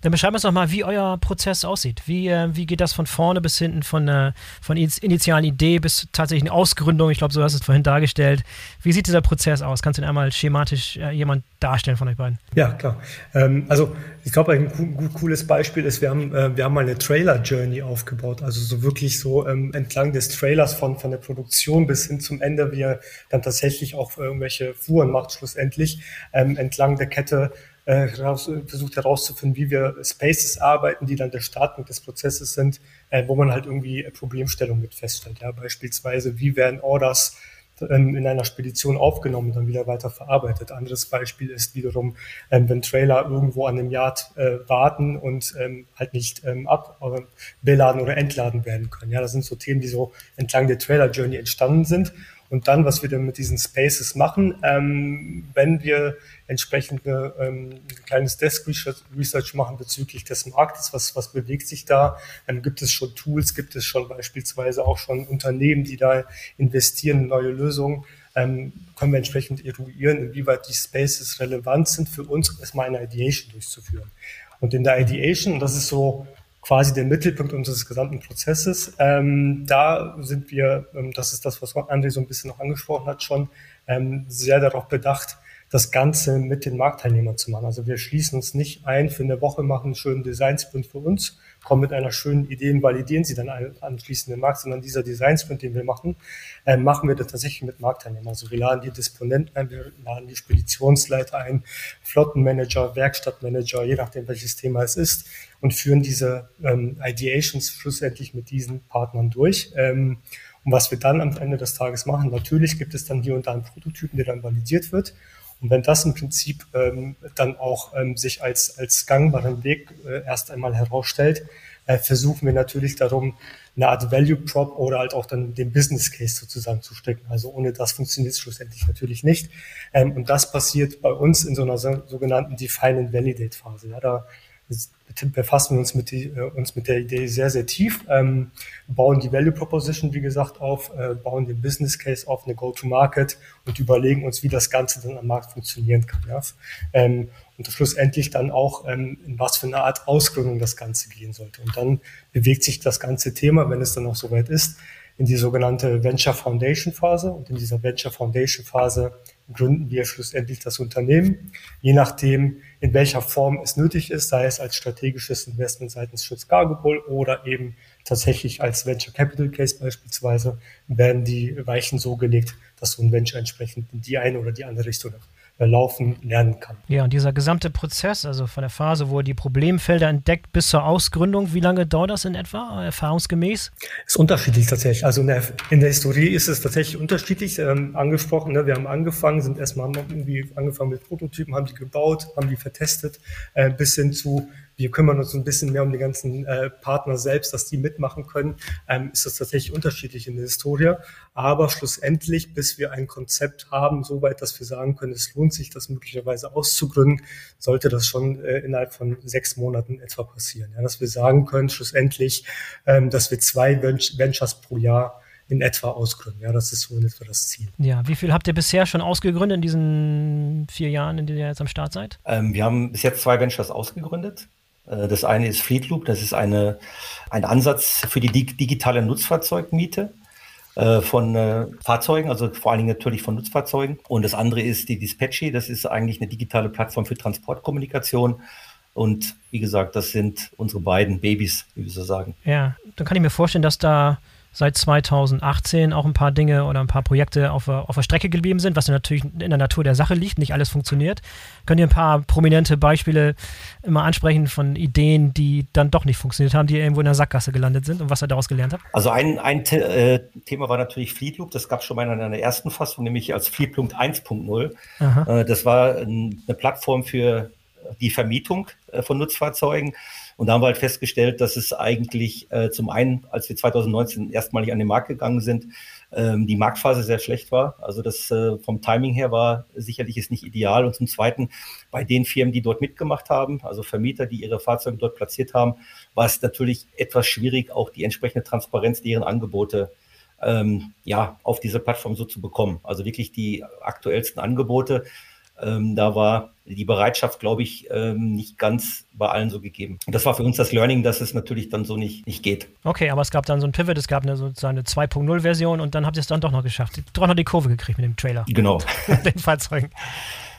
Dann 0.00 0.12
beschreiben 0.12 0.34
wir 0.34 0.36
uns 0.36 0.44
nochmal, 0.44 0.70
wie 0.70 0.84
euer 0.84 1.18
Prozess 1.18 1.64
aussieht. 1.64 2.02
Wie, 2.06 2.28
äh, 2.28 2.48
wie 2.52 2.66
geht 2.66 2.80
das 2.80 2.92
von 2.92 3.06
vorne 3.06 3.40
bis 3.40 3.58
hinten, 3.58 3.82
von, 3.82 4.08
äh, 4.08 4.32
von 4.60 4.76
initialen 4.76 5.44
Idee 5.44 5.78
bis 5.78 6.08
tatsächlichen 6.12 6.48
Ausgründung? 6.48 7.10
Ich 7.10 7.18
glaube, 7.18 7.32
so 7.32 7.42
hast 7.42 7.52
du 7.52 7.58
es 7.58 7.64
vorhin 7.64 7.82
dargestellt. 7.82 8.42
Wie 8.82 8.92
sieht 8.92 9.06
dieser 9.06 9.20
Prozess 9.20 9.62
aus? 9.62 9.82
Kannst 9.82 9.98
du 9.98 10.02
ihn 10.02 10.08
einmal 10.08 10.32
schematisch 10.32 10.96
äh, 10.96 11.10
jemand 11.10 11.44
darstellen 11.60 11.96
von 11.96 12.08
euch 12.08 12.16
beiden? 12.16 12.38
Ja, 12.54 12.72
klar. 12.72 13.00
Ähm, 13.34 13.66
also 13.68 13.94
ich 14.24 14.32
glaube, 14.32 14.52
ein 14.52 14.70
co 14.70 15.08
cooles 15.18 15.46
Beispiel 15.46 15.84
ist, 15.84 16.00
wir 16.00 16.10
haben, 16.10 16.34
äh, 16.34 16.56
wir 16.56 16.64
haben 16.64 16.74
mal 16.74 16.82
eine 16.82 16.96
Trailer-Journey 16.96 17.82
aufgebaut. 17.82 18.42
Also 18.42 18.60
so 18.60 18.82
wirklich 18.82 19.18
so 19.18 19.46
ähm, 19.48 19.72
entlang 19.74 20.12
des 20.12 20.28
Trailers 20.28 20.74
von, 20.74 20.98
von 20.98 21.10
der 21.10 21.18
Produktion 21.18 21.86
bis 21.86 22.06
hin 22.06 22.20
zum 22.20 22.40
Ende, 22.40 22.72
wie 22.72 22.82
er 22.82 23.00
dann 23.30 23.42
tatsächlich 23.42 23.94
auch 23.94 24.16
irgendwelche 24.18 24.74
Fuhren 24.74 25.10
macht, 25.10 25.32
schlussendlich, 25.32 26.02
ähm, 26.32 26.56
entlang 26.56 26.96
der 26.96 27.06
Kette 27.06 27.52
äh, 27.84 28.08
versucht 28.08 28.96
herauszufinden, 28.96 29.56
wie 29.56 29.70
wir 29.70 29.96
Spaces 30.02 30.58
arbeiten, 30.58 31.06
die 31.06 31.16
dann 31.16 31.30
der 31.30 31.40
Startpunkt 31.40 31.90
des 31.90 32.00
Prozesses 32.00 32.54
sind, 32.54 32.80
äh, 33.10 33.26
wo 33.26 33.34
man 33.34 33.50
halt 33.50 33.66
irgendwie 33.66 34.02
Problemstellungen 34.10 34.80
mit 34.80 34.94
feststellt. 34.94 35.40
Ja? 35.40 35.52
Beispielsweise, 35.52 36.38
wie 36.38 36.56
werden 36.56 36.80
Orders 36.80 37.36
in 37.80 38.26
einer 38.26 38.44
Spedition 38.44 38.96
aufgenommen 38.96 39.48
und 39.48 39.56
dann 39.56 39.66
wieder 39.66 39.86
weiter 39.86 40.10
verarbeitet. 40.10 40.70
Anderes 40.70 41.06
Beispiel 41.06 41.50
ist 41.50 41.74
wiederum, 41.74 42.16
ähm, 42.50 42.68
wenn 42.68 42.82
Trailer 42.82 43.24
irgendwo 43.28 43.66
an 43.66 43.78
einem 43.78 43.90
Yard 43.90 44.30
äh, 44.36 44.58
warten 44.68 45.16
und 45.16 45.54
ähm, 45.58 45.86
halt 45.96 46.12
nicht 46.12 46.44
ähm, 46.44 46.68
ab 46.68 46.98
oder 47.00 47.22
beladen 47.62 48.00
oder 48.00 48.16
entladen 48.16 48.64
werden 48.66 48.90
können. 48.90 49.10
Ja, 49.10 49.20
das 49.20 49.32
sind 49.32 49.44
so 49.44 49.56
Themen, 49.56 49.80
die 49.80 49.88
so 49.88 50.12
entlang 50.36 50.68
der 50.68 50.78
Trailer 50.78 51.10
Journey 51.10 51.36
entstanden 51.36 51.84
sind 51.84 52.12
Und 52.52 52.68
dann, 52.68 52.84
was 52.84 53.00
wir 53.00 53.08
dann 53.08 53.24
mit 53.24 53.38
diesen 53.38 53.56
Spaces 53.56 54.14
machen, 54.14 54.58
ähm, 54.62 55.48
wenn 55.54 55.82
wir 55.82 56.18
entsprechend 56.48 57.06
eine, 57.06 57.32
ähm, 57.40 57.70
ein 57.70 58.04
kleines 58.04 58.36
Desk 58.36 58.68
Research 59.16 59.54
machen 59.54 59.78
bezüglich 59.78 60.24
des 60.24 60.44
Marktes, 60.44 60.92
was, 60.92 61.16
was 61.16 61.32
bewegt 61.32 61.66
sich 61.66 61.86
da, 61.86 62.18
dann 62.46 62.60
gibt 62.60 62.82
es 62.82 62.92
schon 62.92 63.14
Tools, 63.14 63.54
gibt 63.54 63.74
es 63.74 63.86
schon 63.86 64.06
beispielsweise 64.06 64.84
auch 64.84 64.98
schon 64.98 65.26
Unternehmen, 65.28 65.84
die 65.84 65.96
da 65.96 66.24
investieren 66.58 67.20
in 67.20 67.28
neue 67.28 67.52
Lösungen, 67.52 68.04
ähm, 68.34 68.74
können 68.96 69.12
wir 69.12 69.18
entsprechend 69.18 69.64
eruieren, 69.64 70.18
inwieweit 70.18 70.68
die 70.68 70.74
Spaces 70.74 71.40
relevant 71.40 71.88
sind 71.88 72.10
für 72.10 72.24
uns, 72.24 72.60
erstmal 72.60 72.86
eine 72.86 73.02
Ideation 73.02 73.50
durchzuführen. 73.52 74.10
Und 74.60 74.74
in 74.74 74.84
der 74.84 75.00
Ideation, 75.00 75.58
das 75.58 75.74
ist 75.74 75.88
so 75.88 76.26
quasi 76.62 76.94
der 76.94 77.04
Mittelpunkt 77.04 77.52
unseres 77.52 77.86
gesamten 77.86 78.20
Prozesses. 78.20 78.94
Ähm, 78.98 79.66
da 79.66 80.16
sind 80.20 80.50
wir, 80.50 80.86
ähm, 80.94 81.12
das 81.12 81.32
ist 81.32 81.44
das, 81.44 81.60
was 81.60 81.74
André 81.74 82.10
so 82.10 82.20
ein 82.20 82.26
bisschen 82.26 82.48
noch 82.48 82.60
angesprochen 82.60 83.06
hat, 83.06 83.22
schon 83.22 83.50
ähm, 83.88 84.24
sehr 84.28 84.60
darauf 84.60 84.88
bedacht, 84.88 85.36
das 85.72 85.90
Ganze 85.90 86.38
mit 86.38 86.66
den 86.66 86.76
Marktteilnehmern 86.76 87.38
zu 87.38 87.50
machen. 87.50 87.64
Also 87.64 87.86
wir 87.86 87.96
schließen 87.96 88.36
uns 88.36 88.52
nicht 88.52 88.84
ein 88.84 89.08
für 89.08 89.22
eine 89.22 89.40
Woche, 89.40 89.62
machen 89.62 89.86
einen 89.86 89.94
schönen 89.94 90.22
Design-Sprint 90.22 90.84
für 90.84 90.98
uns, 90.98 91.38
kommen 91.64 91.80
mit 91.80 91.94
einer 91.94 92.12
schönen 92.12 92.46
Idee 92.50 92.72
und 92.72 92.82
validieren 92.82 93.24
sie 93.24 93.34
dann 93.34 93.48
anschließend 93.80 94.34
den 94.34 94.40
Markt, 94.40 94.58
sondern 94.58 94.82
dieser 94.82 95.02
Design-Sprint, 95.02 95.62
den 95.62 95.74
wir 95.74 95.82
machen, 95.82 96.16
äh, 96.66 96.76
machen 96.76 97.08
wir 97.08 97.16
das 97.16 97.28
tatsächlich 97.28 97.62
mit 97.62 97.80
Marktteilnehmern. 97.80 98.28
Also 98.28 98.50
wir 98.50 98.58
laden 98.58 98.82
die 98.82 98.90
Disponenten 98.90 99.56
ein, 99.56 99.70
wir 99.70 99.92
laden 100.04 100.28
die 100.28 100.36
Speditionsleiter 100.36 101.38
ein, 101.38 101.64
Flottenmanager, 102.02 102.94
Werkstattmanager, 102.94 103.82
je 103.84 103.94
nachdem 103.94 104.28
welches 104.28 104.56
Thema 104.56 104.82
es 104.82 104.96
ist 104.96 105.24
und 105.62 105.72
führen 105.72 106.02
diese 106.02 106.50
ähm, 106.62 107.00
Ideations 107.02 107.70
schlussendlich 107.70 108.34
mit 108.34 108.50
diesen 108.50 108.80
Partnern 108.88 109.30
durch. 109.30 109.72
Ähm, 109.76 110.18
und 110.64 110.72
was 110.72 110.90
wir 110.90 110.98
dann 110.98 111.22
am 111.22 111.34
Ende 111.38 111.56
des 111.56 111.72
Tages 111.72 112.04
machen, 112.04 112.30
natürlich 112.30 112.78
gibt 112.78 112.92
es 112.92 113.06
dann 113.06 113.22
hier 113.22 113.34
und 113.34 113.46
da 113.46 113.52
einen 113.52 113.62
Prototypen, 113.62 114.18
der 114.18 114.26
dann 114.26 114.42
validiert 114.42 114.92
wird. 114.92 115.14
Und 115.62 115.70
wenn 115.70 115.82
das 115.82 116.04
im 116.04 116.14
Prinzip 116.14 116.66
ähm, 116.74 117.14
dann 117.36 117.56
auch 117.56 117.94
ähm, 117.96 118.16
sich 118.16 118.42
als, 118.42 118.78
als 118.78 119.06
gangbaren 119.06 119.62
Weg 119.62 119.88
äh, 120.04 120.24
erst 120.24 120.50
einmal 120.50 120.74
herausstellt, 120.74 121.46
äh, 121.86 121.98
versuchen 121.98 122.46
wir 122.46 122.52
natürlich 122.52 122.96
darum, 122.96 123.36
eine 123.74 123.88
Art 123.88 124.12
Value 124.12 124.36
Prop 124.36 124.78
oder 124.78 124.98
halt 124.98 125.14
auch 125.14 125.24
dann 125.24 125.54
den 125.54 125.72
Business 125.72 126.10
Case 126.10 126.36
sozusagen 126.36 126.82
zu 126.82 126.94
stecken. 126.94 127.24
Also 127.30 127.50
ohne 127.50 127.72
das 127.72 127.92
funktioniert 127.92 128.34
es 128.34 128.40
schlussendlich 128.40 128.86
natürlich 128.86 129.22
nicht. 129.24 129.50
Ähm, 129.94 130.12
und 130.12 130.28
das 130.28 130.50
passiert 130.52 131.00
bei 131.00 131.12
uns 131.12 131.44
in 131.44 131.54
so 131.54 131.62
einer 131.62 131.78
so, 131.78 132.02
sogenannten 132.06 132.56
Define 132.56 132.98
and 132.98 133.12
Validate 133.12 133.56
Phase. 133.56 133.88
Ja, 133.88 134.00
da 134.00 134.26
befassen 135.32 135.76
wir 135.76 135.80
uns 135.80 135.94
mit, 135.94 136.10
die, 136.10 136.24
äh, 136.24 136.50
uns 136.50 136.76
mit 136.76 136.88
der 136.88 137.00
Idee 137.00 137.26
sehr, 137.26 137.50
sehr 137.50 137.66
tief, 137.66 138.04
ähm, 138.08 138.50
bauen 138.88 139.20
die 139.20 139.32
Value 139.32 139.52
Proposition, 139.52 140.12
wie 140.14 140.20
gesagt, 140.20 140.60
auf, 140.60 140.92
äh, 140.96 141.14
bauen 141.14 141.46
den 141.46 141.60
Business 141.60 141.98
Case 141.98 142.26
auf, 142.28 142.44
eine 142.44 142.54
Go-to-Market 142.54 143.38
und 143.66 143.78
überlegen 143.78 144.24
uns, 144.24 144.42
wie 144.42 144.48
das 144.48 144.70
Ganze 144.70 145.00
dann 145.00 145.18
am 145.18 145.26
Markt 145.26 145.52
funktionieren 145.52 146.06
kann. 146.06 146.22
Ja? 146.28 146.40
Ähm, 146.92 147.28
und 147.58 147.66
schlussendlich 147.66 148.30
dann 148.30 148.50
auch, 148.50 148.88
ähm, 148.88 149.18
in 149.26 149.38
was 149.38 149.56
für 149.58 149.66
eine 149.66 149.78
Art 149.78 150.08
Ausgründung 150.08 150.58
das 150.58 150.76
Ganze 150.76 151.08
gehen 151.08 151.32
sollte. 151.32 151.62
Und 151.62 151.76
dann 151.76 152.00
bewegt 152.32 152.64
sich 152.64 152.80
das 152.80 152.98
ganze 152.98 153.34
Thema, 153.34 153.68
wenn 153.70 153.80
es 153.80 153.94
dann 153.94 154.06
auch 154.06 154.16
soweit 154.16 154.48
ist, 154.48 154.76
in 155.18 155.26
die 155.26 155.36
sogenannte 155.36 156.02
Venture 156.02 156.34
Foundation 156.34 156.92
Phase. 156.92 157.30
Und 157.30 157.50
in 157.50 157.56
dieser 157.56 157.82
Venture 157.82 158.10
Foundation 158.10 158.64
Phase 158.64 159.12
gründen 159.52 159.90
wir 159.90 160.04
schlussendlich 160.04 160.60
das 160.60 160.78
Unternehmen, 160.78 161.52
je 161.80 161.92
nachdem, 161.92 162.58
in 162.80 162.94
welcher 162.94 163.22
Form 163.22 163.60
es 163.62 163.76
nötig 163.76 164.10
ist, 164.10 164.28
sei 164.28 164.44
es 164.46 164.60
als 164.60 164.76
strategisches 164.76 165.46
Investment 165.46 165.90
seitens 165.90 166.24
Schutz 166.24 166.48
Cargo 166.48 166.74
Bull 166.74 166.98
oder 166.98 167.46
eben 167.46 167.76
tatsächlich 168.04 168.60
als 168.62 168.86
Venture 168.86 169.12
Capital 169.12 169.50
Case 169.50 169.78
beispielsweise, 169.78 170.58
werden 170.88 171.24
die 171.24 171.56
Weichen 171.66 171.98
so 171.98 172.16
gelegt, 172.16 172.56
dass 172.80 172.92
so 172.92 173.02
ein 173.02 173.12
Venture 173.12 173.38
entsprechend 173.38 173.92
in 173.92 174.00
die 174.00 174.18
eine 174.18 174.38
oder 174.38 174.52
die 174.52 174.64
andere 174.64 174.86
Richtung 174.86 175.12
laufen 175.58 176.16
lernen 176.22 176.58
kann. 176.60 176.76
Ja, 176.88 177.04
und 177.04 177.12
dieser 177.12 177.32
gesamte 177.32 177.70
Prozess, 177.70 178.24
also 178.24 178.46
von 178.46 178.62
der 178.62 178.70
Phase, 178.70 179.10
wo 179.10 179.18
er 179.18 179.22
die 179.22 179.34
Problemfelder 179.34 180.08
entdeckt 180.08 180.52
bis 180.52 180.68
zur 180.68 180.84
Ausgründung, 180.84 181.54
wie 181.54 181.60
lange 181.60 181.86
dauert 181.86 182.10
das 182.10 182.24
in 182.24 182.34
etwa, 182.34 182.84
erfahrungsgemäß? 182.84 183.72
Ist 184.06 184.16
unterschiedlich 184.16 184.66
tatsächlich. 184.66 185.04
Also 185.04 185.20
in 185.20 185.28
der, 185.28 185.42
in 185.70 185.80
der 185.80 185.88
Historie 185.88 186.28
ist 186.28 186.48
es 186.48 186.60
tatsächlich 186.60 187.00
unterschiedlich 187.00 187.58
ähm, 187.58 187.96
angesprochen. 187.96 188.52
Ne? 188.52 188.66
Wir 188.66 188.74
haben 188.74 188.86
angefangen, 188.86 189.40
sind 189.42 189.58
erstmal 189.58 189.92
irgendwie 189.96 190.50
angefangen 190.54 190.90
mit 190.90 191.06
Prototypen, 191.06 191.54
haben 191.54 191.66
die 191.66 191.74
gebaut, 191.74 192.28
haben 192.36 192.48
die 192.48 192.56
vertestet, 192.56 193.20
äh, 193.54 193.70
bis 193.70 193.94
hin 193.94 194.12
zu 194.12 194.48
wir 194.76 194.90
kümmern 194.90 195.18
uns 195.18 195.34
ein 195.34 195.44
bisschen 195.44 195.72
mehr 195.72 195.82
um 195.82 195.92
die 195.92 195.98
ganzen 195.98 196.46
äh, 196.46 196.70
Partner 196.70 197.16
selbst, 197.16 197.52
dass 197.52 197.66
die 197.66 197.76
mitmachen 197.76 198.26
können, 198.26 198.56
ähm, 198.88 199.10
ist 199.12 199.26
das 199.26 199.36
tatsächlich 199.36 199.72
unterschiedlich 199.72 200.26
in 200.26 200.36
der 200.36 200.44
Historie. 200.44 200.94
Aber 201.34 201.68
schlussendlich, 201.68 202.54
bis 202.54 202.78
wir 202.78 202.92
ein 202.92 203.06
Konzept 203.06 203.70
haben, 203.70 204.04
soweit, 204.04 204.42
dass 204.42 204.58
wir 204.58 204.66
sagen 204.66 204.96
können, 204.96 205.12
es 205.12 205.34
lohnt 205.34 205.52
sich, 205.52 205.70
das 205.70 205.88
möglicherweise 205.88 206.54
auszugründen, 206.54 207.24
sollte 207.58 207.88
das 207.88 208.06
schon 208.06 208.42
äh, 208.44 208.58
innerhalb 208.58 208.92
von 208.92 209.16
sechs 209.24 209.56
Monaten 209.56 210.00
etwa 210.00 210.24
passieren. 210.24 210.72
Ja, 210.74 210.82
dass 210.82 211.00
wir 211.00 211.08
sagen 211.08 211.46
können, 211.46 211.68
schlussendlich, 211.68 212.44
ähm, 212.86 213.10
dass 213.10 213.30
wir 213.30 213.38
zwei 213.38 213.82
Ventures 213.82 214.60
pro 214.60 214.76
Jahr 214.76 215.22
in 215.48 215.60
etwa 215.60 215.90
ausgründen. 215.90 216.40
Ja, 216.40 216.52
das 216.52 216.72
ist 216.72 216.82
so 216.82 216.96
in 216.96 217.04
etwa 217.04 217.24
das 217.24 217.48
Ziel. 217.48 217.68
Ja, 217.78 218.06
wie 218.08 218.14
viel 218.14 218.32
habt 218.32 218.48
ihr 218.48 218.54
bisher 218.54 218.86
schon 218.86 219.00
ausgegründet 219.00 219.56
in 219.56 219.62
diesen 219.62 220.66
vier 220.70 220.88
Jahren, 220.88 221.18
in 221.18 221.26
denen 221.26 221.38
ihr 221.38 221.46
jetzt 221.46 221.60
am 221.60 221.66
Start 221.66 221.92
seid? 221.92 222.18
Ähm, 222.24 222.54
wir 222.54 222.64
haben 222.64 222.92
bis 222.92 223.02
jetzt 223.02 223.22
zwei 223.22 223.38
Ventures 223.38 223.70
ausgegründet. 223.70 224.48
Äh, 224.86 225.08
das 225.08 225.24
eine 225.24 225.46
ist 225.46 225.60
Fleetloop, 225.60 226.04
das 226.04 226.22
ist 226.22 226.34
eine, 226.34 226.78
ein 227.30 227.44
Ansatz 227.44 228.02
für 228.08 228.20
die 228.20 228.30
digitale 228.30 229.02
Nutzfahrzeugmiete 229.02 230.12
äh, 230.74 231.00
von 231.00 231.34
äh, 231.34 231.66
Fahrzeugen, 231.84 232.30
also 232.30 232.52
vor 232.52 232.72
allen 232.72 232.78
Dingen 232.78 232.88
natürlich 232.88 233.22
von 233.22 233.34
Nutzfahrzeugen. 233.34 233.98
Und 234.08 234.22
das 234.22 234.34
andere 234.34 234.62
ist 234.62 234.88
die 234.88 234.98
Dispatchy, 234.98 235.52
das 235.52 235.68
ist 235.68 235.86
eigentlich 235.86 236.20
eine 236.20 236.28
digitale 236.28 236.68
Plattform 236.68 237.06
für 237.06 237.16
Transportkommunikation. 237.16 238.40
Und 238.94 239.36
wie 239.50 239.58
gesagt, 239.58 239.96
das 239.96 240.10
sind 240.10 240.50
unsere 240.58 240.80
beiden 240.80 241.20
Babys, 241.20 241.64
wie 241.74 241.84
wir 241.84 241.90
so 241.90 242.04
sagen. 242.04 242.34
Ja, 242.44 242.76
dann 242.96 243.06
kann 243.06 243.16
ich 243.16 243.22
mir 243.22 243.30
vorstellen, 243.30 243.62
dass 243.62 243.78
da 243.78 244.18
seit 244.52 244.76
2018 244.76 245.92
auch 245.92 246.04
ein 246.04 246.12
paar 246.12 246.30
Dinge 246.30 246.64
oder 246.64 246.80
ein 246.80 246.86
paar 246.86 247.02
Projekte 247.02 247.52
auf, 247.52 247.68
auf 247.68 247.94
der 247.94 248.02
Strecke 248.02 248.28
geblieben 248.28 248.58
sind, 248.58 248.76
was 248.76 248.88
natürlich 248.88 249.24
in 249.24 249.38
der 249.38 249.58
Natur 249.58 249.82
der 249.82 249.94
Sache 249.94 250.14
liegt. 250.14 250.38
Nicht 250.38 250.52
alles 250.52 250.68
funktioniert. 250.68 251.22
Könnt 251.66 251.80
ihr 251.80 251.86
ein 251.86 251.90
paar 251.90 252.20
prominente 252.20 252.76
Beispiele 252.76 253.34
immer 253.82 254.04
ansprechen 254.04 254.46
von 254.46 254.76
Ideen, 254.76 255.32
die 255.32 255.66
dann 255.72 255.90
doch 255.90 256.04
nicht 256.04 256.18
funktioniert 256.18 256.54
haben, 256.54 256.66
die 256.66 256.78
irgendwo 256.78 257.00
in 257.00 257.06
der 257.06 257.14
Sackgasse 257.14 257.50
gelandet 257.52 257.86
sind 257.86 258.02
und 258.02 258.10
was 258.10 258.22
ihr 258.22 258.28
daraus 258.28 258.48
gelernt 258.48 258.74
habt? 258.74 258.84
Also 258.92 259.10
ein, 259.10 259.38
ein 259.38 259.64
äh, 259.64 260.20
Thema 260.44 260.68
war 260.68 260.78
natürlich 260.78 261.14
Fleetloop. 261.14 261.50
Das 261.50 261.68
gab 261.68 261.80
es 261.80 261.86
schon 261.86 261.96
mal 261.96 262.06
in 262.06 262.20
einer 262.20 262.38
ersten 262.38 262.70
Fassung, 262.70 263.04
nämlich 263.04 263.32
als 263.32 263.48
Fleetloop 263.48 263.94
1.0. 263.94 264.70
Äh, 265.00 265.44
das 265.44 265.64
war 265.64 265.96
eine 265.96 266.54
Plattform 266.56 267.04
für 267.04 267.50
die 268.00 268.10
Vermietung 268.10 268.68
äh, 268.90 269.02
von 269.02 269.18
Nutzfahrzeugen. 269.18 269.94
Und 270.36 270.46
da 270.46 270.54
haben 270.54 270.62
wir 270.62 270.66
halt 270.66 270.78
festgestellt, 270.78 271.40
dass 271.40 271.56
es 271.56 271.72
eigentlich 271.72 272.50
äh, 272.50 272.70
zum 272.70 272.90
einen, 272.90 273.26
als 273.30 273.48
wir 273.48 273.56
2019 273.56 274.30
erstmalig 274.32 274.72
an 274.72 274.78
den 274.78 274.88
Markt 274.88 275.08
gegangen 275.08 275.40
sind, 275.40 275.66
ähm, 276.12 276.46
die 276.46 276.56
Marktphase 276.56 277.02
sehr 277.02 277.18
schlecht 277.18 277.52
war. 277.52 277.76
Also 277.80 278.02
das 278.02 278.30
äh, 278.30 278.58
vom 278.58 278.80
Timing 278.80 279.14
her 279.14 279.30
war 279.30 279.66
sicherlich 279.74 280.16
ist 280.16 280.30
nicht 280.30 280.44
ideal. 280.44 280.84
Und 280.84 280.94
zum 280.94 281.06
Zweiten, 281.06 281.50
bei 281.90 282.04
den 282.04 282.24
Firmen, 282.24 282.52
die 282.52 282.62
dort 282.62 282.80
mitgemacht 282.80 283.30
haben, 283.30 283.60
also 283.62 283.82
Vermieter, 283.82 284.26
die 284.26 284.42
ihre 284.42 284.60
Fahrzeuge 284.60 284.96
dort 284.96 285.16
platziert 285.16 285.54
haben, 285.54 285.74
war 286.14 286.26
es 286.26 286.40
natürlich 286.42 286.86
etwas 286.96 287.26
schwierig, 287.26 287.70
auch 287.70 287.90
die 287.90 288.04
entsprechende 288.04 288.44
Transparenz 288.44 289.02
deren 289.02 289.22
Angebote 289.22 289.90
ähm, 290.42 290.92
ja, 291.04 291.38
auf 291.42 291.60
diese 291.60 291.78
Plattform 291.78 292.16
so 292.16 292.24
zu 292.24 292.40
bekommen. 292.40 292.80
Also 292.82 293.04
wirklich 293.04 293.32
die 293.32 293.64
aktuellsten 293.80 294.40
Angebote 294.40 295.04
ähm, 295.60 295.96
da 295.96 296.14
war 296.14 296.50
die 296.64 296.84
Bereitschaft, 296.84 297.40
glaube 297.40 297.62
ich, 297.62 297.88
ähm, 297.90 298.34
nicht 298.34 298.58
ganz 298.58 299.04
bei 299.12 299.28
allen 299.28 299.50
so 299.50 299.60
gegeben. 299.60 299.98
Und 300.06 300.14
das 300.14 300.24
war 300.26 300.34
für 300.34 300.44
uns 300.44 300.56
das 300.56 300.72
Learning, 300.72 301.02
dass 301.02 301.20
es 301.20 301.34
natürlich 301.34 301.68
dann 301.68 301.84
so 301.84 301.96
nicht, 301.96 302.26
nicht 302.26 302.42
geht. 302.42 302.68
Okay, 302.84 303.10
aber 303.10 303.22
es 303.22 303.30
gab 303.30 303.46
dann 303.46 303.60
so 303.60 303.66
ein 303.66 303.72
Pivot, 303.72 303.98
es 303.98 304.06
gab 304.06 304.22
eine, 304.22 304.36
sozusagen 304.36 304.78
eine 304.78 304.86
2.0-Version 304.86 305.80
und 305.80 305.94
dann 305.94 306.06
habt 306.06 306.16
ihr 306.16 306.20
es 306.20 306.28
dann 306.28 306.40
doch 306.40 306.52
noch 306.52 306.62
geschafft. 306.62 307.02
Doch 307.12 307.26
noch 307.26 307.34
die 307.34 307.44
Kurve 307.44 307.68
gekriegt 307.68 307.98
mit 307.98 308.04
dem 308.04 308.16
Trailer. 308.16 308.44
Genau. 308.48 308.78
den 309.24 309.38
Fahrzeugen. 309.38 309.90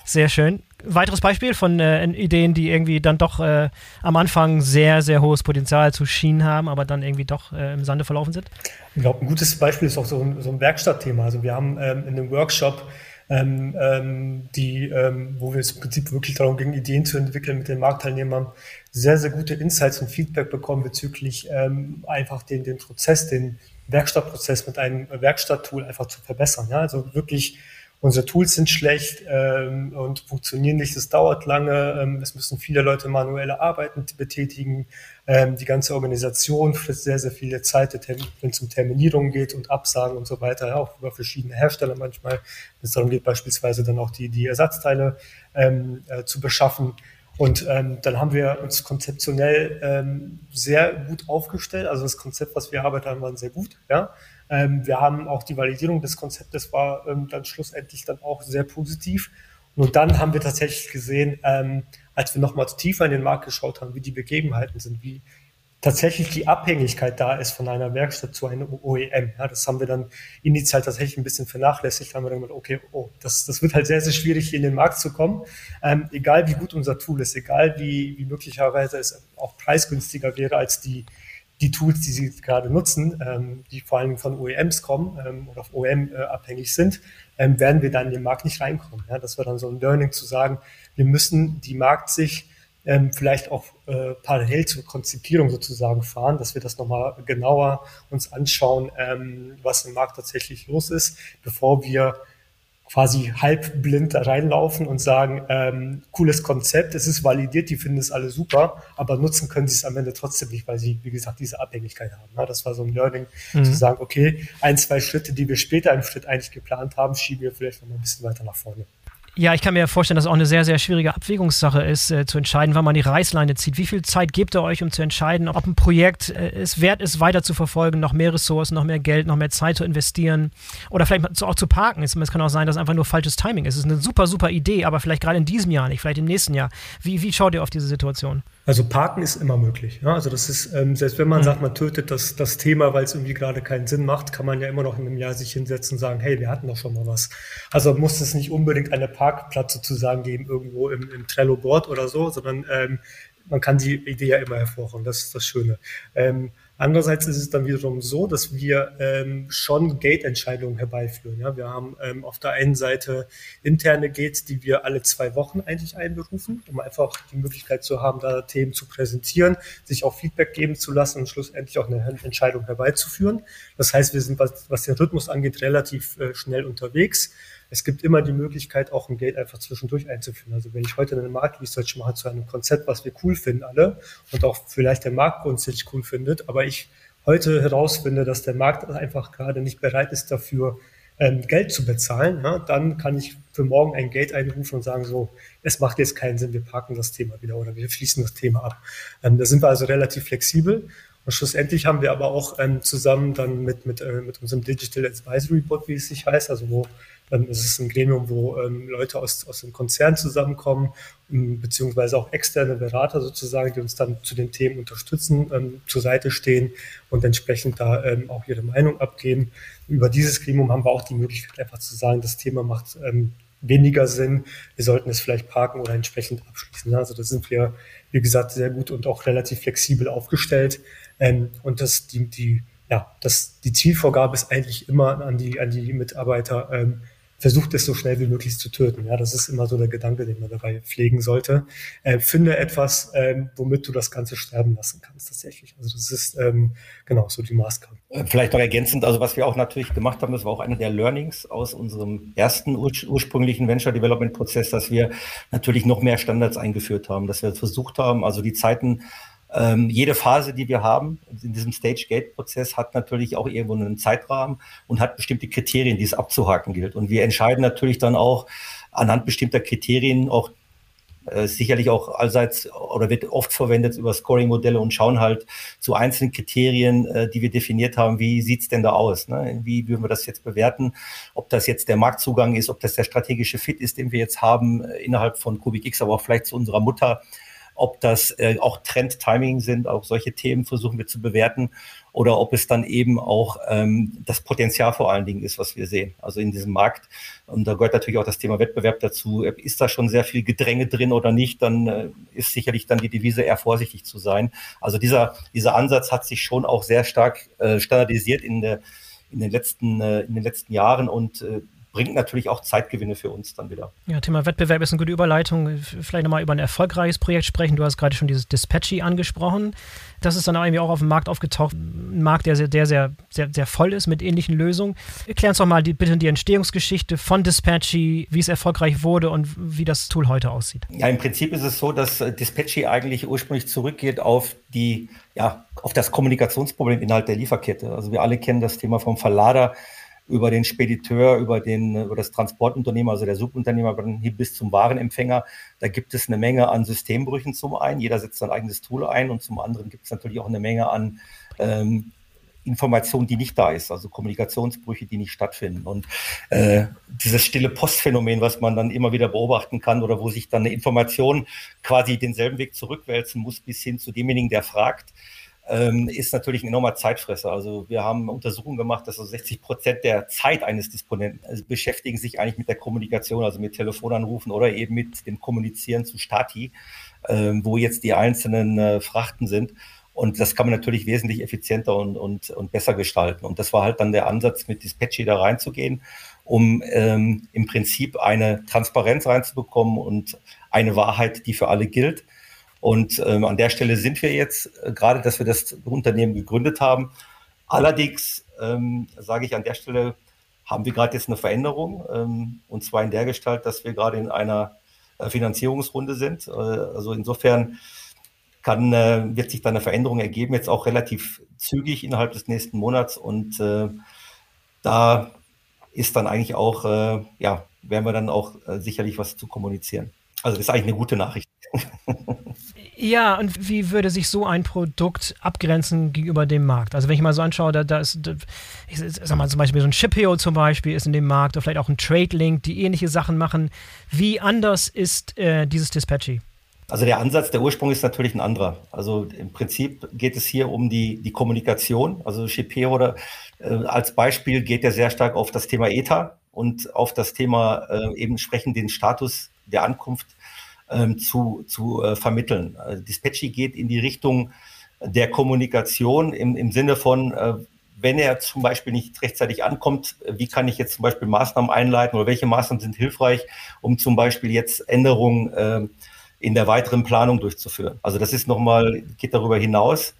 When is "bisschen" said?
71.26-71.46, 118.02-118.26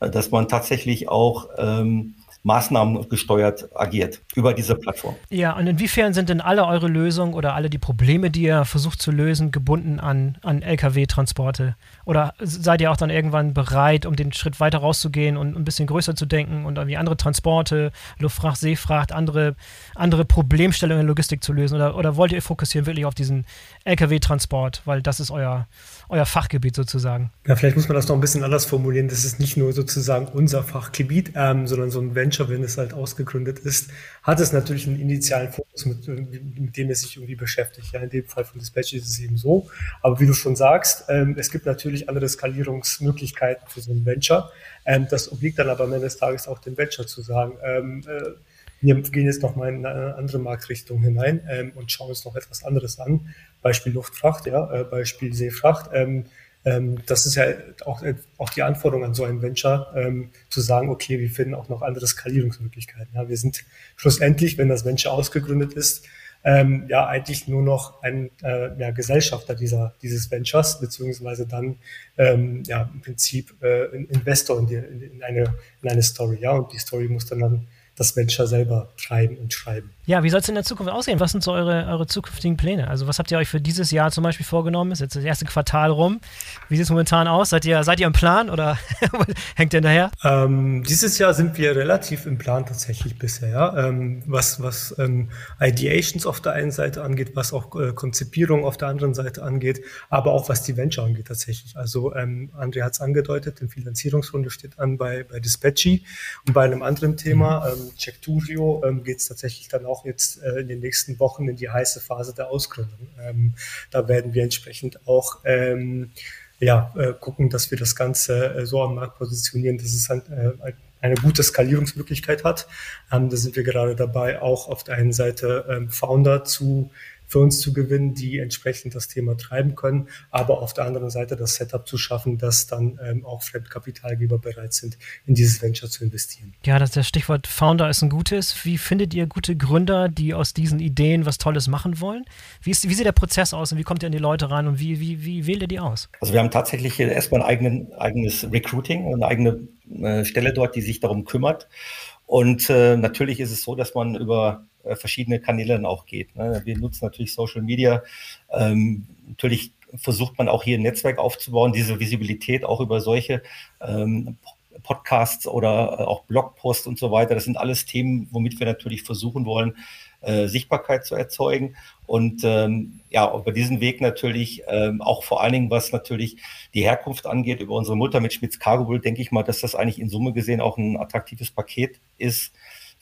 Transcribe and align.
dass 0.00 0.30
man 0.30 0.48
tatsächlich 0.48 1.08
auch 1.08 1.48
ähm, 1.56 2.14
Maßnahmen 2.42 3.08
gesteuert 3.08 3.68
agiert 3.74 4.20
über 4.34 4.54
diese 4.54 4.74
Plattform. 4.74 5.14
Ja, 5.30 5.56
und 5.56 5.66
inwiefern 5.66 6.14
sind 6.14 6.28
denn 6.28 6.40
alle 6.40 6.66
eure 6.66 6.88
Lösungen 6.88 7.34
oder 7.34 7.54
alle 7.54 7.68
die 7.68 7.78
Probleme, 7.78 8.30
die 8.30 8.42
ihr 8.42 8.64
versucht 8.64 9.02
zu 9.02 9.10
lösen, 9.10 9.50
gebunden 9.50 10.00
an, 10.00 10.38
an 10.42 10.62
Lkw-Transporte? 10.62 11.76
Oder 12.04 12.34
seid 12.40 12.80
ihr 12.80 12.90
auch 12.90 12.96
dann 12.96 13.10
irgendwann 13.10 13.52
bereit, 13.52 14.06
um 14.06 14.16
den 14.16 14.32
Schritt 14.32 14.58
weiter 14.60 14.78
rauszugehen 14.78 15.36
und 15.36 15.56
ein 15.56 15.64
bisschen 15.64 15.86
größer 15.86 16.16
zu 16.16 16.24
denken 16.24 16.64
und 16.64 16.76
irgendwie 16.76 16.96
andere 16.96 17.16
Transporte, 17.16 17.92
Luftfracht, 18.18 18.56
Seefracht, 18.56 19.12
andere, 19.12 19.54
andere 19.94 20.24
Problemstellungen 20.24 21.02
in 21.02 21.08
Logistik 21.08 21.44
zu 21.44 21.52
lösen? 21.52 21.74
Oder, 21.76 21.96
oder 21.96 22.16
wollt 22.16 22.32
ihr 22.32 22.42
fokussieren 22.42 22.86
wirklich 22.86 23.04
auf 23.04 23.14
diesen 23.14 23.44
Lkw-Transport, 23.84 24.82
weil 24.86 25.02
das 25.02 25.20
ist 25.20 25.30
euer, 25.30 25.66
euer 26.08 26.24
Fachgebiet 26.24 26.74
sozusagen? 26.74 27.30
Ja, 27.46 27.56
vielleicht 27.56 27.76
muss 27.76 27.88
man 27.88 27.96
das 27.96 28.08
noch 28.08 28.16
ein 28.16 28.20
bisschen 28.20 28.44
anders 28.44 28.64
formulieren. 28.64 29.08
Das 29.08 29.24
ist 29.24 29.40
nicht 29.40 29.56
nur 29.58 29.72
sozusagen 29.72 30.26
unser 30.28 30.62
Fachgebiet, 30.62 31.32
ähm, 31.34 31.66
sondern 31.66 31.90
so 31.90 32.00
ein 32.00 32.14
Venture, 32.14 32.48
wenn 32.48 32.62
es 32.62 32.78
halt 32.78 32.94
ausgegründet 32.94 33.58
ist, 33.58 33.90
hat 34.22 34.38
es 34.38 34.52
natürlich 34.52 34.86
einen 34.86 35.00
initialen 35.00 35.50
Fokus, 35.50 35.84
mit, 35.84 36.06
mit 36.06 36.76
dem 36.76 36.90
es 36.90 37.00
sich 37.00 37.16
irgendwie 37.16 37.34
beschäftigt. 37.34 37.88
Ja, 37.92 38.00
in 38.00 38.10
dem 38.10 38.24
Fall 38.24 38.44
von 38.44 38.60
Dispatch 38.60 38.92
ist 38.92 39.08
es 39.08 39.18
eben 39.18 39.36
so. 39.36 39.68
Aber 40.00 40.20
wie 40.20 40.26
du 40.26 40.32
schon 40.32 40.54
sagst, 40.54 41.04
ähm, 41.08 41.34
es 41.38 41.50
gibt 41.50 41.66
natürlich 41.66 42.08
andere 42.08 42.28
Skalierungsmöglichkeiten 42.28 43.66
für 43.68 43.80
so 43.80 43.92
ein 43.92 44.06
Venture. 44.06 44.50
Ähm, 44.86 45.06
das 45.10 45.30
obliegt 45.32 45.58
dann 45.58 45.68
aber 45.68 45.84
am 45.84 45.92
Ende 45.92 46.06
des 46.06 46.18
Tages 46.18 46.46
auch 46.46 46.60
dem 46.60 46.78
Venture 46.78 47.06
zu 47.06 47.20
sagen, 47.20 47.58
ähm, 47.64 48.04
äh, 48.06 48.30
wir 48.80 49.00
gehen 49.00 49.26
jetzt 49.26 49.42
noch 49.42 49.54
mal 49.54 49.68
in 49.68 49.86
eine 49.86 50.16
andere 50.16 50.40
Marktrichtung 50.40 51.00
hinein 51.02 51.40
ähm, 51.48 51.72
und 51.76 51.90
schauen 51.90 52.08
uns 52.08 52.24
noch 52.24 52.34
etwas 52.34 52.64
anderes 52.64 52.98
an. 52.98 53.32
Beispiel 53.60 53.92
Luftfracht, 53.92 54.46
ja, 54.46 54.72
äh, 54.72 54.84
Beispiel 54.84 55.32
Seefracht. 55.34 55.90
Ähm, 55.92 56.24
ähm, 56.64 56.98
das 57.06 57.26
ist 57.26 57.34
ja 57.34 57.46
auch, 57.84 58.02
äh, 58.02 58.14
auch 58.38 58.50
die 58.50 58.62
Anforderung 58.62 59.04
an 59.04 59.14
so 59.14 59.24
ein 59.24 59.42
Venture, 59.42 59.92
ähm, 59.96 60.30
zu 60.48 60.60
sagen, 60.60 60.88
okay, 60.90 61.18
wir 61.18 61.30
finden 61.30 61.54
auch 61.54 61.68
noch 61.68 61.82
andere 61.82 62.06
Skalierungsmöglichkeiten. 62.06 63.14
Ja, 63.14 63.28
wir 63.28 63.36
sind 63.36 63.64
schlussendlich, 63.96 64.58
wenn 64.58 64.68
das 64.68 64.84
Venture 64.84 65.12
ausgegründet 65.12 65.72
ist, 65.72 66.06
ähm, 66.44 66.86
ja 66.88 67.06
eigentlich 67.06 67.46
nur 67.46 67.62
noch 67.62 68.02
ein 68.02 68.30
äh, 68.42 68.76
ja, 68.78 68.90
Gesellschafter 68.90 69.54
dieser, 69.54 69.94
dieses 70.02 70.30
Ventures, 70.30 70.80
beziehungsweise 70.80 71.46
dann 71.46 71.76
ähm, 72.18 72.62
ja 72.66 72.90
im 72.92 73.00
Prinzip 73.00 73.54
äh, 73.62 73.94
ein 73.94 74.06
Investor 74.06 74.58
in, 74.58 74.66
die, 74.66 74.74
in, 74.74 75.22
eine, 75.22 75.54
in 75.82 75.88
eine 75.88 76.02
Story. 76.02 76.38
Ja, 76.40 76.52
und 76.52 76.72
die 76.72 76.78
Story 76.78 77.08
muss 77.08 77.26
dann, 77.26 77.40
dann 77.40 77.68
das 77.94 78.16
Venture 78.16 78.46
selber 78.46 78.92
treiben 78.96 79.36
und 79.36 79.52
schreiben. 79.52 79.90
Ja, 80.04 80.24
wie 80.24 80.30
soll 80.30 80.40
es 80.40 80.48
in 80.48 80.56
der 80.56 80.64
Zukunft 80.64 80.92
aussehen? 80.92 81.20
Was 81.20 81.30
sind 81.30 81.44
so 81.44 81.52
eure, 81.52 81.86
eure 81.86 82.08
zukünftigen 82.08 82.56
Pläne? 82.56 82.88
Also 82.88 83.06
was 83.06 83.20
habt 83.20 83.30
ihr 83.30 83.38
euch 83.38 83.48
für 83.48 83.60
dieses 83.60 83.92
Jahr 83.92 84.10
zum 84.10 84.24
Beispiel 84.24 84.44
vorgenommen? 84.44 84.90
Ist 84.90 85.00
jetzt 85.00 85.14
das 85.14 85.22
erste 85.22 85.44
Quartal 85.44 85.90
rum. 85.90 86.20
Wie 86.68 86.74
sieht 86.74 86.84
es 86.84 86.90
momentan 86.90 87.28
aus? 87.28 87.50
Seid 87.50 87.64
ihr, 87.66 87.84
seid 87.84 88.00
ihr 88.00 88.08
im 88.08 88.12
Plan 88.12 88.50
oder 88.50 88.76
hängt 89.54 89.72
ihr 89.74 89.76
hinterher? 89.76 90.10
Ähm, 90.24 90.82
dieses 90.82 91.18
Jahr 91.18 91.34
sind 91.34 91.56
wir 91.56 91.76
relativ 91.76 92.26
im 92.26 92.36
Plan 92.36 92.66
tatsächlich 92.66 93.16
bisher. 93.16 93.50
Ja? 93.50 93.86
Ähm, 93.86 94.24
was 94.26 94.60
was 94.60 94.92
ähm, 94.98 95.28
Ideations 95.60 96.26
auf 96.26 96.40
der 96.40 96.54
einen 96.54 96.72
Seite 96.72 97.04
angeht, 97.04 97.36
was 97.36 97.52
auch 97.52 97.80
äh, 97.80 97.92
Konzipierung 97.92 98.64
auf 98.64 98.76
der 98.76 98.88
anderen 98.88 99.14
Seite 99.14 99.44
angeht, 99.44 99.82
aber 100.10 100.32
auch 100.32 100.48
was 100.48 100.64
die 100.64 100.76
Venture 100.76 101.04
angeht 101.04 101.28
tatsächlich. 101.28 101.76
Also 101.76 102.12
ähm, 102.16 102.50
André 102.58 102.82
hat 102.82 102.94
es 102.94 103.00
angedeutet, 103.00 103.60
die 103.60 103.68
Finanzierungsrunde 103.68 104.50
steht 104.50 104.80
an 104.80 104.98
bei, 104.98 105.22
bei 105.22 105.38
Dispatchy 105.38 106.04
und 106.44 106.54
bei 106.54 106.64
einem 106.64 106.82
anderen 106.82 107.16
Thema, 107.16 107.60
mhm. 107.60 107.82
ähm, 107.82 107.96
Checkturio, 107.96 108.82
ähm, 108.84 109.04
geht 109.04 109.18
es 109.18 109.28
tatsächlich 109.28 109.68
dann 109.68 109.86
auch 109.86 109.91
jetzt 110.04 110.42
äh, 110.42 110.60
in 110.60 110.68
den 110.68 110.80
nächsten 110.80 111.18
Wochen 111.20 111.48
in 111.48 111.56
die 111.56 111.68
heiße 111.68 112.00
Phase 112.00 112.34
der 112.34 112.48
Ausgründung. 112.48 113.08
Ähm, 113.20 113.54
da 113.90 114.08
werden 114.08 114.34
wir 114.34 114.42
entsprechend 114.42 115.06
auch 115.06 115.38
ähm, 115.44 116.10
ja, 116.58 116.92
äh, 116.96 117.12
gucken, 117.12 117.50
dass 117.50 117.70
wir 117.70 117.78
das 117.78 117.96
Ganze 117.96 118.54
äh, 118.54 118.66
so 118.66 118.82
am 118.82 118.94
Markt 118.94 119.18
positionieren, 119.18 119.78
dass 119.78 119.92
es 119.92 120.08
halt, 120.08 120.28
äh, 120.28 120.72
eine 121.00 121.16
gute 121.16 121.42
Skalierungsmöglichkeit 121.42 122.44
hat. 122.44 122.68
Ähm, 123.10 123.28
da 123.28 123.36
sind 123.36 123.56
wir 123.56 123.64
gerade 123.64 123.96
dabei, 123.96 124.40
auch 124.40 124.68
auf 124.68 124.84
der 124.84 124.94
einen 124.94 125.12
Seite 125.12 125.66
ähm, 125.68 125.90
Founder 125.90 126.44
zu 126.44 126.90
für 127.32 127.38
uns 127.38 127.60
zu 127.60 127.72
gewinnen, 127.72 128.12
die 128.12 128.38
entsprechend 128.38 128.94
das 128.94 129.08
Thema 129.08 129.38
treiben 129.38 129.74
können, 129.74 130.08
aber 130.30 130.60
auf 130.60 130.74
der 130.74 130.84
anderen 130.84 131.08
Seite 131.08 131.34
das 131.34 131.54
Setup 131.54 131.88
zu 131.88 131.96
schaffen, 131.96 132.36
dass 132.36 132.66
dann 132.66 133.00
ähm, 133.02 133.24
auch 133.24 133.42
Fremdkapitalgeber 133.42 134.38
bereit 134.38 134.74
sind, 134.74 134.98
in 135.24 135.34
dieses 135.34 135.62
Venture 135.62 135.88
zu 135.88 136.04
investieren. 136.04 136.52
Ja, 136.66 136.78
das, 136.78 136.90
das 136.90 137.08
Stichwort 137.08 137.46
Founder 137.46 137.88
ist 137.88 138.02
ein 138.02 138.10
gutes. 138.10 138.66
Wie 138.66 138.76
findet 138.76 139.14
ihr 139.14 139.26
gute 139.26 139.56
Gründer, 139.56 140.10
die 140.10 140.34
aus 140.34 140.52
diesen 140.52 140.78
Ideen 140.78 141.24
was 141.24 141.38
Tolles 141.38 141.68
machen 141.68 142.02
wollen? 142.02 142.26
Wie, 142.60 142.70
ist, 142.70 142.86
wie 142.86 142.92
sieht 142.92 143.06
der 143.06 143.12
Prozess 143.12 143.54
aus 143.54 143.72
und 143.72 143.78
wie 143.78 143.82
kommt 143.82 144.02
ihr 144.02 144.08
an 144.08 144.12
die 144.12 144.18
Leute 144.18 144.50
ran 144.50 144.68
und 144.68 144.78
wie, 144.78 145.00
wie, 145.00 145.24
wie 145.24 145.46
wählt 145.46 145.62
ihr 145.62 145.68
die 145.68 145.80
aus? 145.80 146.10
Also 146.20 146.34
wir 146.34 146.40
haben 146.40 146.50
tatsächlich 146.50 147.00
erstmal 147.00 147.40
ein 147.40 147.46
eigenen, 147.46 147.94
eigenes 147.94 148.52
Recruiting 148.52 149.06
und 149.06 149.22
eine 149.22 149.26
eigene 149.26 149.68
äh, 150.02 150.26
Stelle 150.26 150.52
dort, 150.52 150.76
die 150.76 150.82
sich 150.82 151.00
darum 151.00 151.24
kümmert. 151.24 151.66
Und 152.26 152.68
äh, 152.68 152.98
natürlich 152.98 153.40
ist 153.40 153.52
es 153.52 153.62
so, 153.62 153.74
dass 153.74 153.94
man 153.94 154.16
über 154.16 154.66
äh, 154.84 154.96
verschiedene 154.96 155.40
Kanäle 155.40 155.74
dann 155.74 155.86
auch 155.86 156.06
geht. 156.06 156.34
Ne? 156.36 156.62
Wir 156.64 156.78
nutzen 156.78 157.04
natürlich 157.04 157.34
Social 157.34 157.62
Media. 157.62 158.02
Ähm, 158.50 159.06
natürlich 159.28 159.72
versucht 159.94 160.38
man 160.38 160.48
auch 160.48 160.64
hier 160.64 160.78
ein 160.78 160.82
Netzwerk 160.82 161.18
aufzubauen, 161.18 161.72
diese 161.72 162.00
Visibilität 162.00 162.64
auch 162.64 162.80
über 162.80 163.00
solche 163.00 163.42
ähm, 163.80 164.36
Podcasts 164.82 165.46
oder 165.46 165.96
äh, 165.98 166.02
auch 166.04 166.24
Blogposts 166.24 166.86
und 166.86 166.98
so 166.98 167.10
weiter. 167.10 167.34
Das 167.34 167.44
sind 167.44 167.56
alles 167.56 167.84
Themen, 167.84 168.28
womit 168.30 168.58
wir 168.58 168.66
natürlich 168.66 169.02
versuchen 169.02 169.44
wollen, 169.44 169.76
äh, 170.20 170.46
Sichtbarkeit 170.46 171.04
zu 171.04 171.14
erzeugen. 171.14 171.76
Und 172.06 172.42
ähm, 172.44 173.00
ja, 173.10 173.34
über 173.34 173.52
diesen 173.52 173.80
Weg 173.80 174.00
natürlich 174.00 174.62
ähm, 174.66 175.02
auch 175.02 175.24
vor 175.24 175.42
allen 175.42 175.52
Dingen, 175.52 175.70
was 175.70 175.92
natürlich 175.92 176.36
die 176.74 176.82
Herkunft 176.82 177.26
angeht, 177.26 177.60
über 177.60 177.74
unsere 177.74 177.96
Mutter 177.96 178.20
mit 178.20 178.32
Schmitz 178.32 178.58
Cargo 178.58 178.98
denke 178.98 179.22
ich 179.22 179.30
mal, 179.32 179.42
dass 179.42 179.60
das 179.60 179.74
eigentlich 179.74 180.00
in 180.00 180.08
Summe 180.08 180.32
gesehen 180.32 180.60
auch 180.60 180.78
ein 180.78 180.96
attraktives 180.96 181.50
Paket 181.50 182.00
ist 182.18 182.52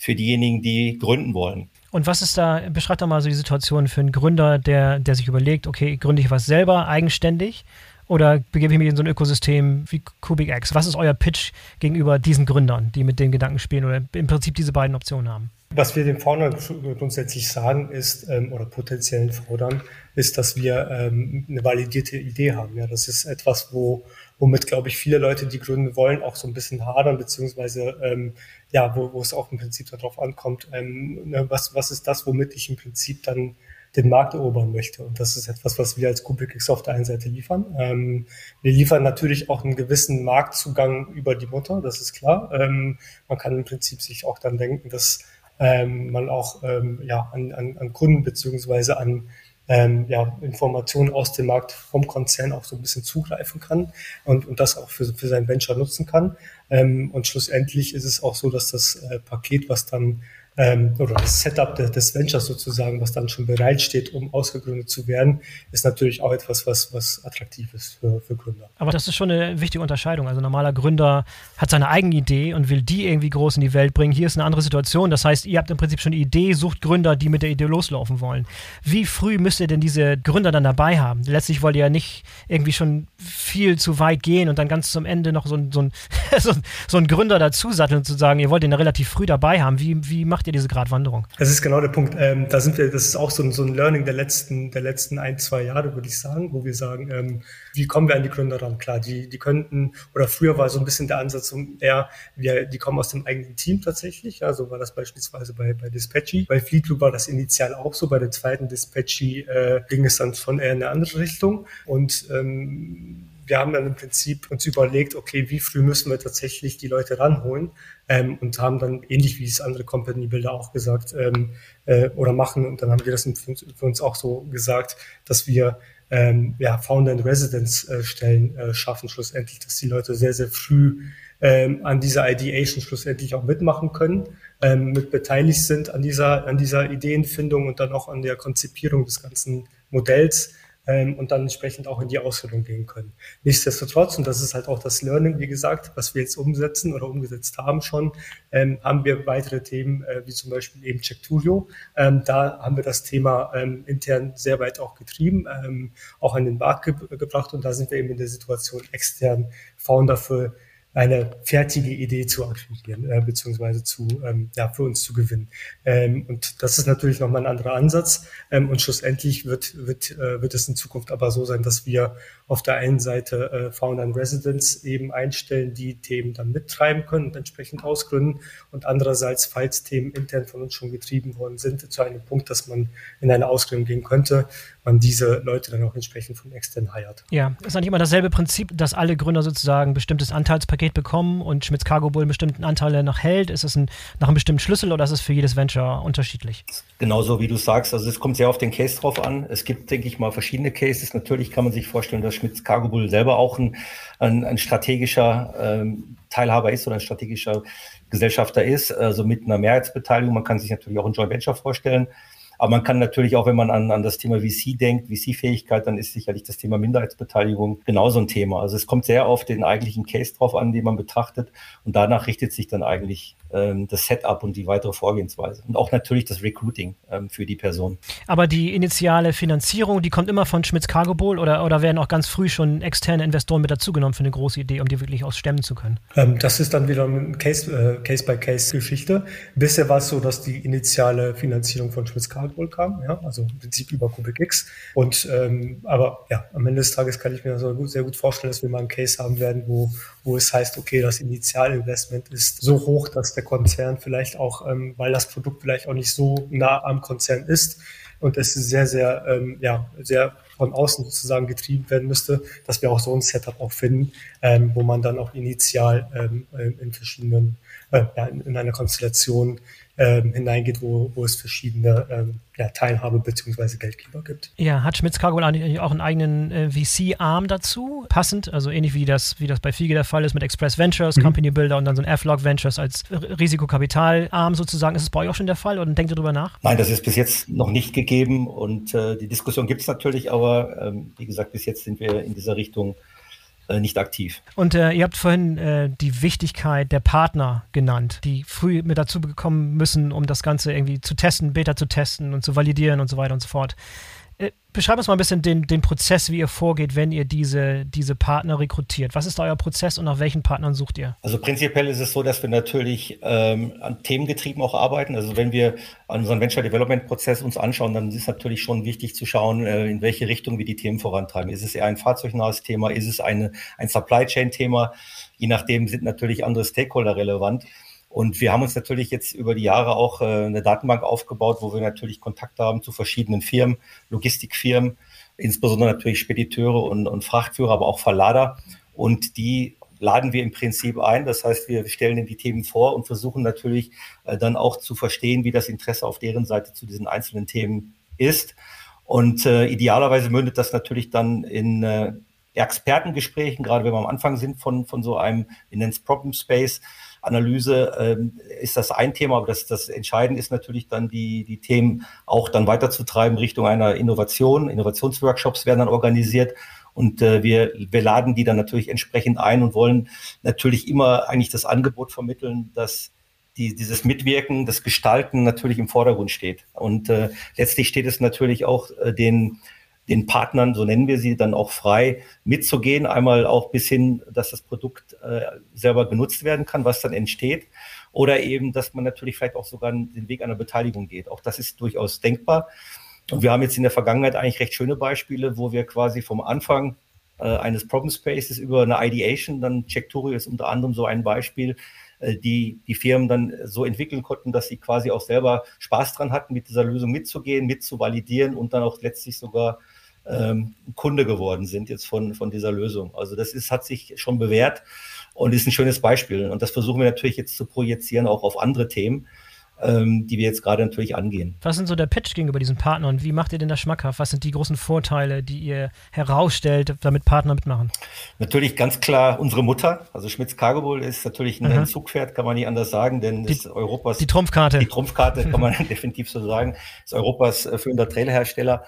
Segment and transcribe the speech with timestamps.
[0.00, 1.68] für diejenigen, die gründen wollen.
[1.90, 5.14] Und was ist da, beschreib doch mal so die Situation für einen Gründer, der, der
[5.14, 7.66] sich überlegt, okay, gründe ich was selber eigenständig
[8.06, 10.74] oder begebe ich mich in so ein Ökosystem wie CubicX?
[10.74, 14.54] Was ist euer Pitch gegenüber diesen Gründern, die mit den Gedanken spielen oder im Prinzip
[14.54, 15.50] diese beiden Optionen haben?
[15.74, 16.56] Was wir den Foundern
[16.98, 19.82] grundsätzlich sagen ist, ähm, oder potenziellen Foundern,
[20.14, 22.74] ist, dass wir ähm, eine validierte Idee haben.
[22.76, 24.02] Ja, das ist etwas, wo,
[24.40, 28.32] womit, glaube ich, viele Leute, die gründen wollen, auch so ein bisschen hadern, beziehungsweise, ähm,
[28.72, 32.26] ja, wo, wo es auch im Prinzip darauf ankommt, ähm, ne, was, was ist das,
[32.26, 33.54] womit ich im Prinzip dann
[33.96, 35.04] den Markt erobern möchte.
[35.04, 37.66] Und das ist etwas, was wir als CubiCX auf der einen Seite liefern.
[37.78, 38.26] Ähm,
[38.62, 42.50] wir liefern natürlich auch einen gewissen Marktzugang über die Mutter, das ist klar.
[42.52, 42.98] Ähm,
[43.28, 45.24] man kann im Prinzip sich auch dann denken, dass
[45.58, 49.28] ähm, man auch ähm, ja, an, an, an Kunden beziehungsweise an
[49.70, 53.92] ähm, ja, Informationen aus dem Markt vom Konzern auch so ein bisschen zugreifen kann
[54.24, 56.36] und, und das auch für, für sein Venture nutzen kann.
[56.70, 60.22] Ähm, und schlussendlich ist es auch so, dass das äh, Paket, was dann
[60.60, 65.06] ähm, oder das Setup des, des Ventures sozusagen, was dann schon bereitsteht, um ausgegründet zu
[65.06, 65.40] werden,
[65.72, 68.68] ist natürlich auch etwas, was, was attraktiv ist für, für Gründer.
[68.76, 70.28] Aber das ist schon eine wichtige Unterscheidung.
[70.28, 71.24] Also ein normaler Gründer
[71.56, 74.12] hat seine eigene Idee und will die irgendwie groß in die Welt bringen.
[74.12, 75.10] Hier ist eine andere Situation.
[75.10, 77.64] Das heißt, ihr habt im Prinzip schon eine Idee, sucht Gründer, die mit der Idee
[77.64, 78.46] loslaufen wollen.
[78.82, 81.22] Wie früh müsst ihr denn diese Gründer dann dabei haben?
[81.24, 85.06] Letztlich wollt ihr ja nicht irgendwie schon viel zu weit gehen und dann ganz zum
[85.06, 85.92] Ende noch so, ein, so, ein,
[86.38, 89.80] so, ein Gründer dazu satteln und zu sagen, ihr wollt ihn relativ früh dabei haben.
[89.80, 91.26] Wie, wie macht ihr diese Gratwanderung?
[91.38, 92.14] Das ist genau der Punkt.
[92.18, 94.82] Ähm, da sind wir, das ist auch so ein, so ein Learning der letzten, der
[94.82, 97.42] letzten ein, zwei Jahre, würde ich sagen, wo wir sagen, ähm,
[97.74, 98.78] wie kommen wir an die Gründer ran?
[98.78, 102.78] Klar, die, die könnten, oder früher war so ein bisschen der Ansatz, eher, wir, die
[102.78, 104.40] kommen aus dem eigenen Team tatsächlich.
[104.40, 106.44] Ja, so war das beispielsweise bei, bei Dispatchy.
[106.44, 108.08] Bei Fleetloop war das initial auch so.
[108.08, 111.66] Bei der zweiten Dispatchy äh, ging es dann von eher in eine andere Richtung.
[111.86, 116.78] Und ähm, wir haben dann im Prinzip uns überlegt, okay, wie früh müssen wir tatsächlich
[116.78, 117.72] die Leute ranholen
[118.08, 121.50] ähm, und haben dann ähnlich wie es andere Company Builder auch gesagt ähm,
[121.84, 123.28] äh, oder machen und dann haben wir das
[123.74, 125.78] für uns auch so gesagt, dass wir
[126.10, 130.48] ähm, ja, Founder and Residence äh, Stellen äh, schaffen schlussendlich, dass die Leute sehr, sehr
[130.48, 131.02] früh
[131.40, 134.24] ähm, an dieser Ideation schlussendlich auch mitmachen können,
[134.60, 139.04] ähm, mit beteiligt sind an dieser, an dieser Ideenfindung und dann auch an der Konzipierung
[139.04, 140.54] des ganzen Modells
[140.86, 143.12] ähm, und dann entsprechend auch in die Ausführung gehen können.
[143.42, 147.06] Nichtsdestotrotz, und das ist halt auch das Learning, wie gesagt, was wir jetzt umsetzen oder
[147.06, 148.12] umgesetzt haben schon,
[148.52, 151.68] ähm, haben wir weitere Themen, äh, wie zum Beispiel eben Checkturio.
[151.96, 156.44] Ähm, da haben wir das Thema ähm, intern sehr weit auch getrieben, ähm, auch an
[156.44, 160.54] den Markt ge gebracht und da sind wir eben in der Situation, extern Founder für
[160.92, 165.48] eine fertige Idee zu akquirieren, äh, beziehungsweise zu, ähm, ja, für uns zu gewinnen.
[165.84, 168.26] Ähm, und das ist natürlich nochmal ein anderer Ansatz.
[168.50, 172.16] Ähm, und schlussendlich wird, wird, äh, wird es in Zukunft aber so sein, dass wir
[172.48, 177.26] auf der einen Seite äh, Founder and Residents eben einstellen, die Themen dann mittreiben können
[177.26, 178.40] und entsprechend ausgründen.
[178.72, 182.66] Und andererseits, falls Themen intern von uns schon getrieben worden sind, zu einem Punkt, dass
[182.66, 182.88] man
[183.20, 184.48] in eine Ausgründung gehen könnte,
[184.84, 187.24] man diese Leute dann auch entsprechend von extern heiert.
[187.30, 191.64] Ja, ist eigentlich immer dasselbe Prinzip, dass alle Gründer sozusagen ein bestimmtes Anteilspaket bekommen und
[191.64, 193.50] Schmitz Cargo Bull bestimmten Anteile noch hält.
[193.50, 196.64] Ist es ein, nach einem bestimmten Schlüssel oder ist es für jedes Venture unterschiedlich?
[196.98, 199.44] Genauso wie du sagst, also es kommt sehr auf den Case drauf an.
[199.48, 201.12] Es gibt, denke ich mal, verschiedene Cases.
[201.12, 203.76] Natürlich kann man sich vorstellen, dass Schmitz Cargo Bull selber auch ein,
[204.18, 207.62] ein, ein strategischer ähm, Teilhaber ist oder ein strategischer
[208.08, 210.34] Gesellschafter ist, also mit einer Mehrheitsbeteiligung.
[210.34, 212.08] Man kann sich natürlich auch ein Joint Venture vorstellen.
[212.60, 215.96] Aber man kann natürlich auch, wenn man an, an das Thema VC denkt, VC-Fähigkeit, dann
[215.96, 218.60] ist sicherlich das Thema Minderheitsbeteiligung genauso ein Thema.
[218.60, 221.52] Also es kommt sehr auf den eigentlichen Case drauf an, den man betrachtet.
[221.86, 223.34] Und danach richtet sich dann eigentlich
[223.88, 225.62] das Setup und die weitere Vorgehensweise.
[225.66, 227.98] Und auch natürlich das Recruiting ähm, für die Person.
[228.26, 232.08] Aber die initiale Finanzierung, die kommt immer von Schmitz Cargo Bowl oder, oder werden auch
[232.08, 235.62] ganz früh schon externe Investoren mit dazugenommen für eine große Idee, um die wirklich ausstemmen
[235.62, 235.98] zu können?
[236.16, 239.12] Ähm, das ist dann wieder eine Case-by-Case-Geschichte.
[239.12, 243.02] Äh, Case Bisher war es so, dass die initiale Finanzierung von Schmitz Cargo Bowl kam,
[243.02, 244.66] ja, also im Prinzip über CubicX.
[244.94, 248.50] Und ähm, aber ja, am Ende des Tages kann ich mir also sehr gut vorstellen,
[248.50, 249.90] dass wir mal einen Case haben werden, wo,
[250.24, 254.94] wo es heißt, okay, das Initialinvestment ist so hoch, dass der Konzern vielleicht auch, ähm,
[254.96, 257.80] weil das Produkt vielleicht auch nicht so nah am Konzern ist
[258.20, 262.90] und es sehr, sehr, ähm, ja, sehr von außen sozusagen getrieben werden müsste, dass wir
[262.90, 264.12] auch so ein Setup auch finden,
[264.42, 266.46] ähm, wo man dann auch initial ähm,
[266.80, 267.56] in verschiedenen,
[267.90, 269.58] äh, ja, in, in einer Konstellation
[270.00, 273.76] ähm, hineingeht, wo, wo es verschiedene ähm, ja, Teilhabe bzw.
[273.76, 274.50] Geldgeber gibt.
[274.56, 278.06] Ja, hat Schmitz Cargo eigentlich auch einen eigenen äh, VC-Arm dazu?
[278.08, 281.16] Passend, also ähnlich wie das, wie das bei Fiege der Fall ist mit Express Ventures,
[281.16, 281.22] mhm.
[281.22, 284.96] Company Builder und dann so ein F-Log Ventures als Risikokapital-Arm sozusagen.
[284.96, 286.58] Ist es bei euch auch schon der Fall oder denkt ihr darüber nach?
[286.62, 290.32] Nein, das ist bis jetzt noch nicht gegeben und äh, die Diskussion gibt es natürlich,
[290.32, 293.19] aber ähm, wie gesagt, bis jetzt sind wir in dieser Richtung äh,
[293.78, 294.42] nicht aktiv.
[294.56, 299.20] Und äh, ihr habt vorhin äh, die Wichtigkeit der Partner genannt, die früh mit dazu
[299.20, 303.08] bekommen müssen, um das Ganze irgendwie zu testen, Beta zu testen und zu validieren und
[303.08, 303.76] so weiter und so fort.
[304.40, 307.84] Äh, beschreib uns mal ein bisschen den, den Prozess, wie ihr vorgeht, wenn ihr diese,
[307.84, 309.14] diese Partner rekrutiert.
[309.14, 311.16] Was ist euer Prozess und nach welchen Partnern sucht ihr?
[311.20, 315.14] Also prinzipiell ist es so, dass wir natürlich ähm, an Themengetrieben auch arbeiten.
[315.14, 315.74] Also wenn wir
[316.08, 319.66] an unseren Venture Development Prozess uns anschauen, dann ist es natürlich schon wichtig zu schauen,
[319.66, 321.50] äh, in welche Richtung wir die Themen vorantreiben.
[321.50, 322.90] Ist es eher ein fahrzeugnahes Thema?
[322.90, 324.94] Ist es eine, ein Supply Chain Thema?
[325.36, 327.66] Je nachdem sind natürlich andere Stakeholder relevant.
[328.10, 331.72] Und wir haben uns natürlich jetzt über die Jahre auch äh, eine Datenbank aufgebaut, wo
[331.72, 334.98] wir natürlich Kontakt haben zu verschiedenen Firmen, Logistikfirmen,
[335.36, 338.58] insbesondere natürlich Spediteure und, und Frachtführer, aber auch Verlader.
[338.94, 341.24] Und die laden wir im Prinzip ein.
[341.24, 343.92] Das heißt, wir stellen ihnen die Themen vor und versuchen natürlich
[344.24, 347.94] äh, dann auch zu verstehen, wie das Interesse auf deren Seite zu diesen einzelnen Themen
[348.16, 348.56] ist.
[349.04, 352.12] Und äh, idealerweise mündet das natürlich dann in äh,
[352.54, 356.32] Expertengesprächen, gerade wenn wir am Anfang sind von, von so einem, wir nennen es Problem
[356.32, 356.80] Space,
[357.22, 361.58] Analyse ähm, ist das ein Thema, aber das, das Entscheidende ist natürlich dann die, die
[361.58, 364.70] Themen auch dann weiterzutreiben Richtung einer Innovation.
[364.70, 366.54] Innovationsworkshops werden dann organisiert
[366.94, 370.08] und äh, wir, wir laden die dann natürlich entsprechend ein und wollen
[370.42, 373.12] natürlich immer eigentlich das Angebot vermitteln, dass
[373.56, 376.66] die, dieses Mitwirken, das Gestalten natürlich im Vordergrund steht.
[376.72, 379.60] Und äh, letztlich steht es natürlich auch äh, den
[380.10, 383.06] den Partnern, so nennen wir sie, dann auch frei mitzugehen.
[383.06, 385.42] Einmal auch bis hin, dass das Produkt äh,
[385.72, 387.68] selber genutzt werden kann, was dann entsteht.
[388.12, 391.30] Oder eben, dass man natürlich vielleicht auch sogar den Weg einer Beteiligung geht.
[391.30, 392.68] Auch das ist durchaus denkbar.
[393.30, 396.40] Und wir haben jetzt in der Vergangenheit eigentlich recht schöne Beispiele, wo wir quasi vom
[396.40, 396.96] Anfang
[397.38, 401.76] äh, eines Problem Spaces über eine Ideation, dann Checktory ist unter anderem so ein Beispiel,
[402.18, 406.32] äh, die die Firmen dann so entwickeln konnten, dass sie quasi auch selber Spaß dran
[406.32, 409.78] hatten, mit dieser Lösung mitzugehen, mitzuvalidieren und dann auch letztlich sogar
[410.30, 413.14] ähm, Kunde geworden sind jetzt von, von dieser Lösung.
[413.14, 414.82] Also das ist, hat sich schon bewährt
[415.34, 416.50] und ist ein schönes Beispiel.
[416.50, 419.26] Und das versuchen wir natürlich jetzt zu projizieren auch auf andere Themen,
[419.82, 421.56] ähm, die wir jetzt gerade natürlich angehen.
[421.62, 423.22] Was sind so der Pitch gegenüber diesen Partnern?
[423.22, 424.18] Wie macht ihr denn das schmackhaft?
[424.18, 427.90] Was sind die großen Vorteile, die ihr herausstellt, damit Partner mitmachen?
[428.38, 430.06] Natürlich ganz klar unsere Mutter.
[430.12, 431.86] Also Schmitz Cargo Bull ist natürlich ein, mhm.
[431.86, 434.18] Zugpferd, kann man nicht anders sagen, denn die, ist Europas.
[434.18, 434.78] Die Trumpfkarte.
[434.78, 436.76] Die Trumpfkarte kann man definitiv so sagen.
[437.04, 438.84] Ist Europas äh, führender Trailerhersteller.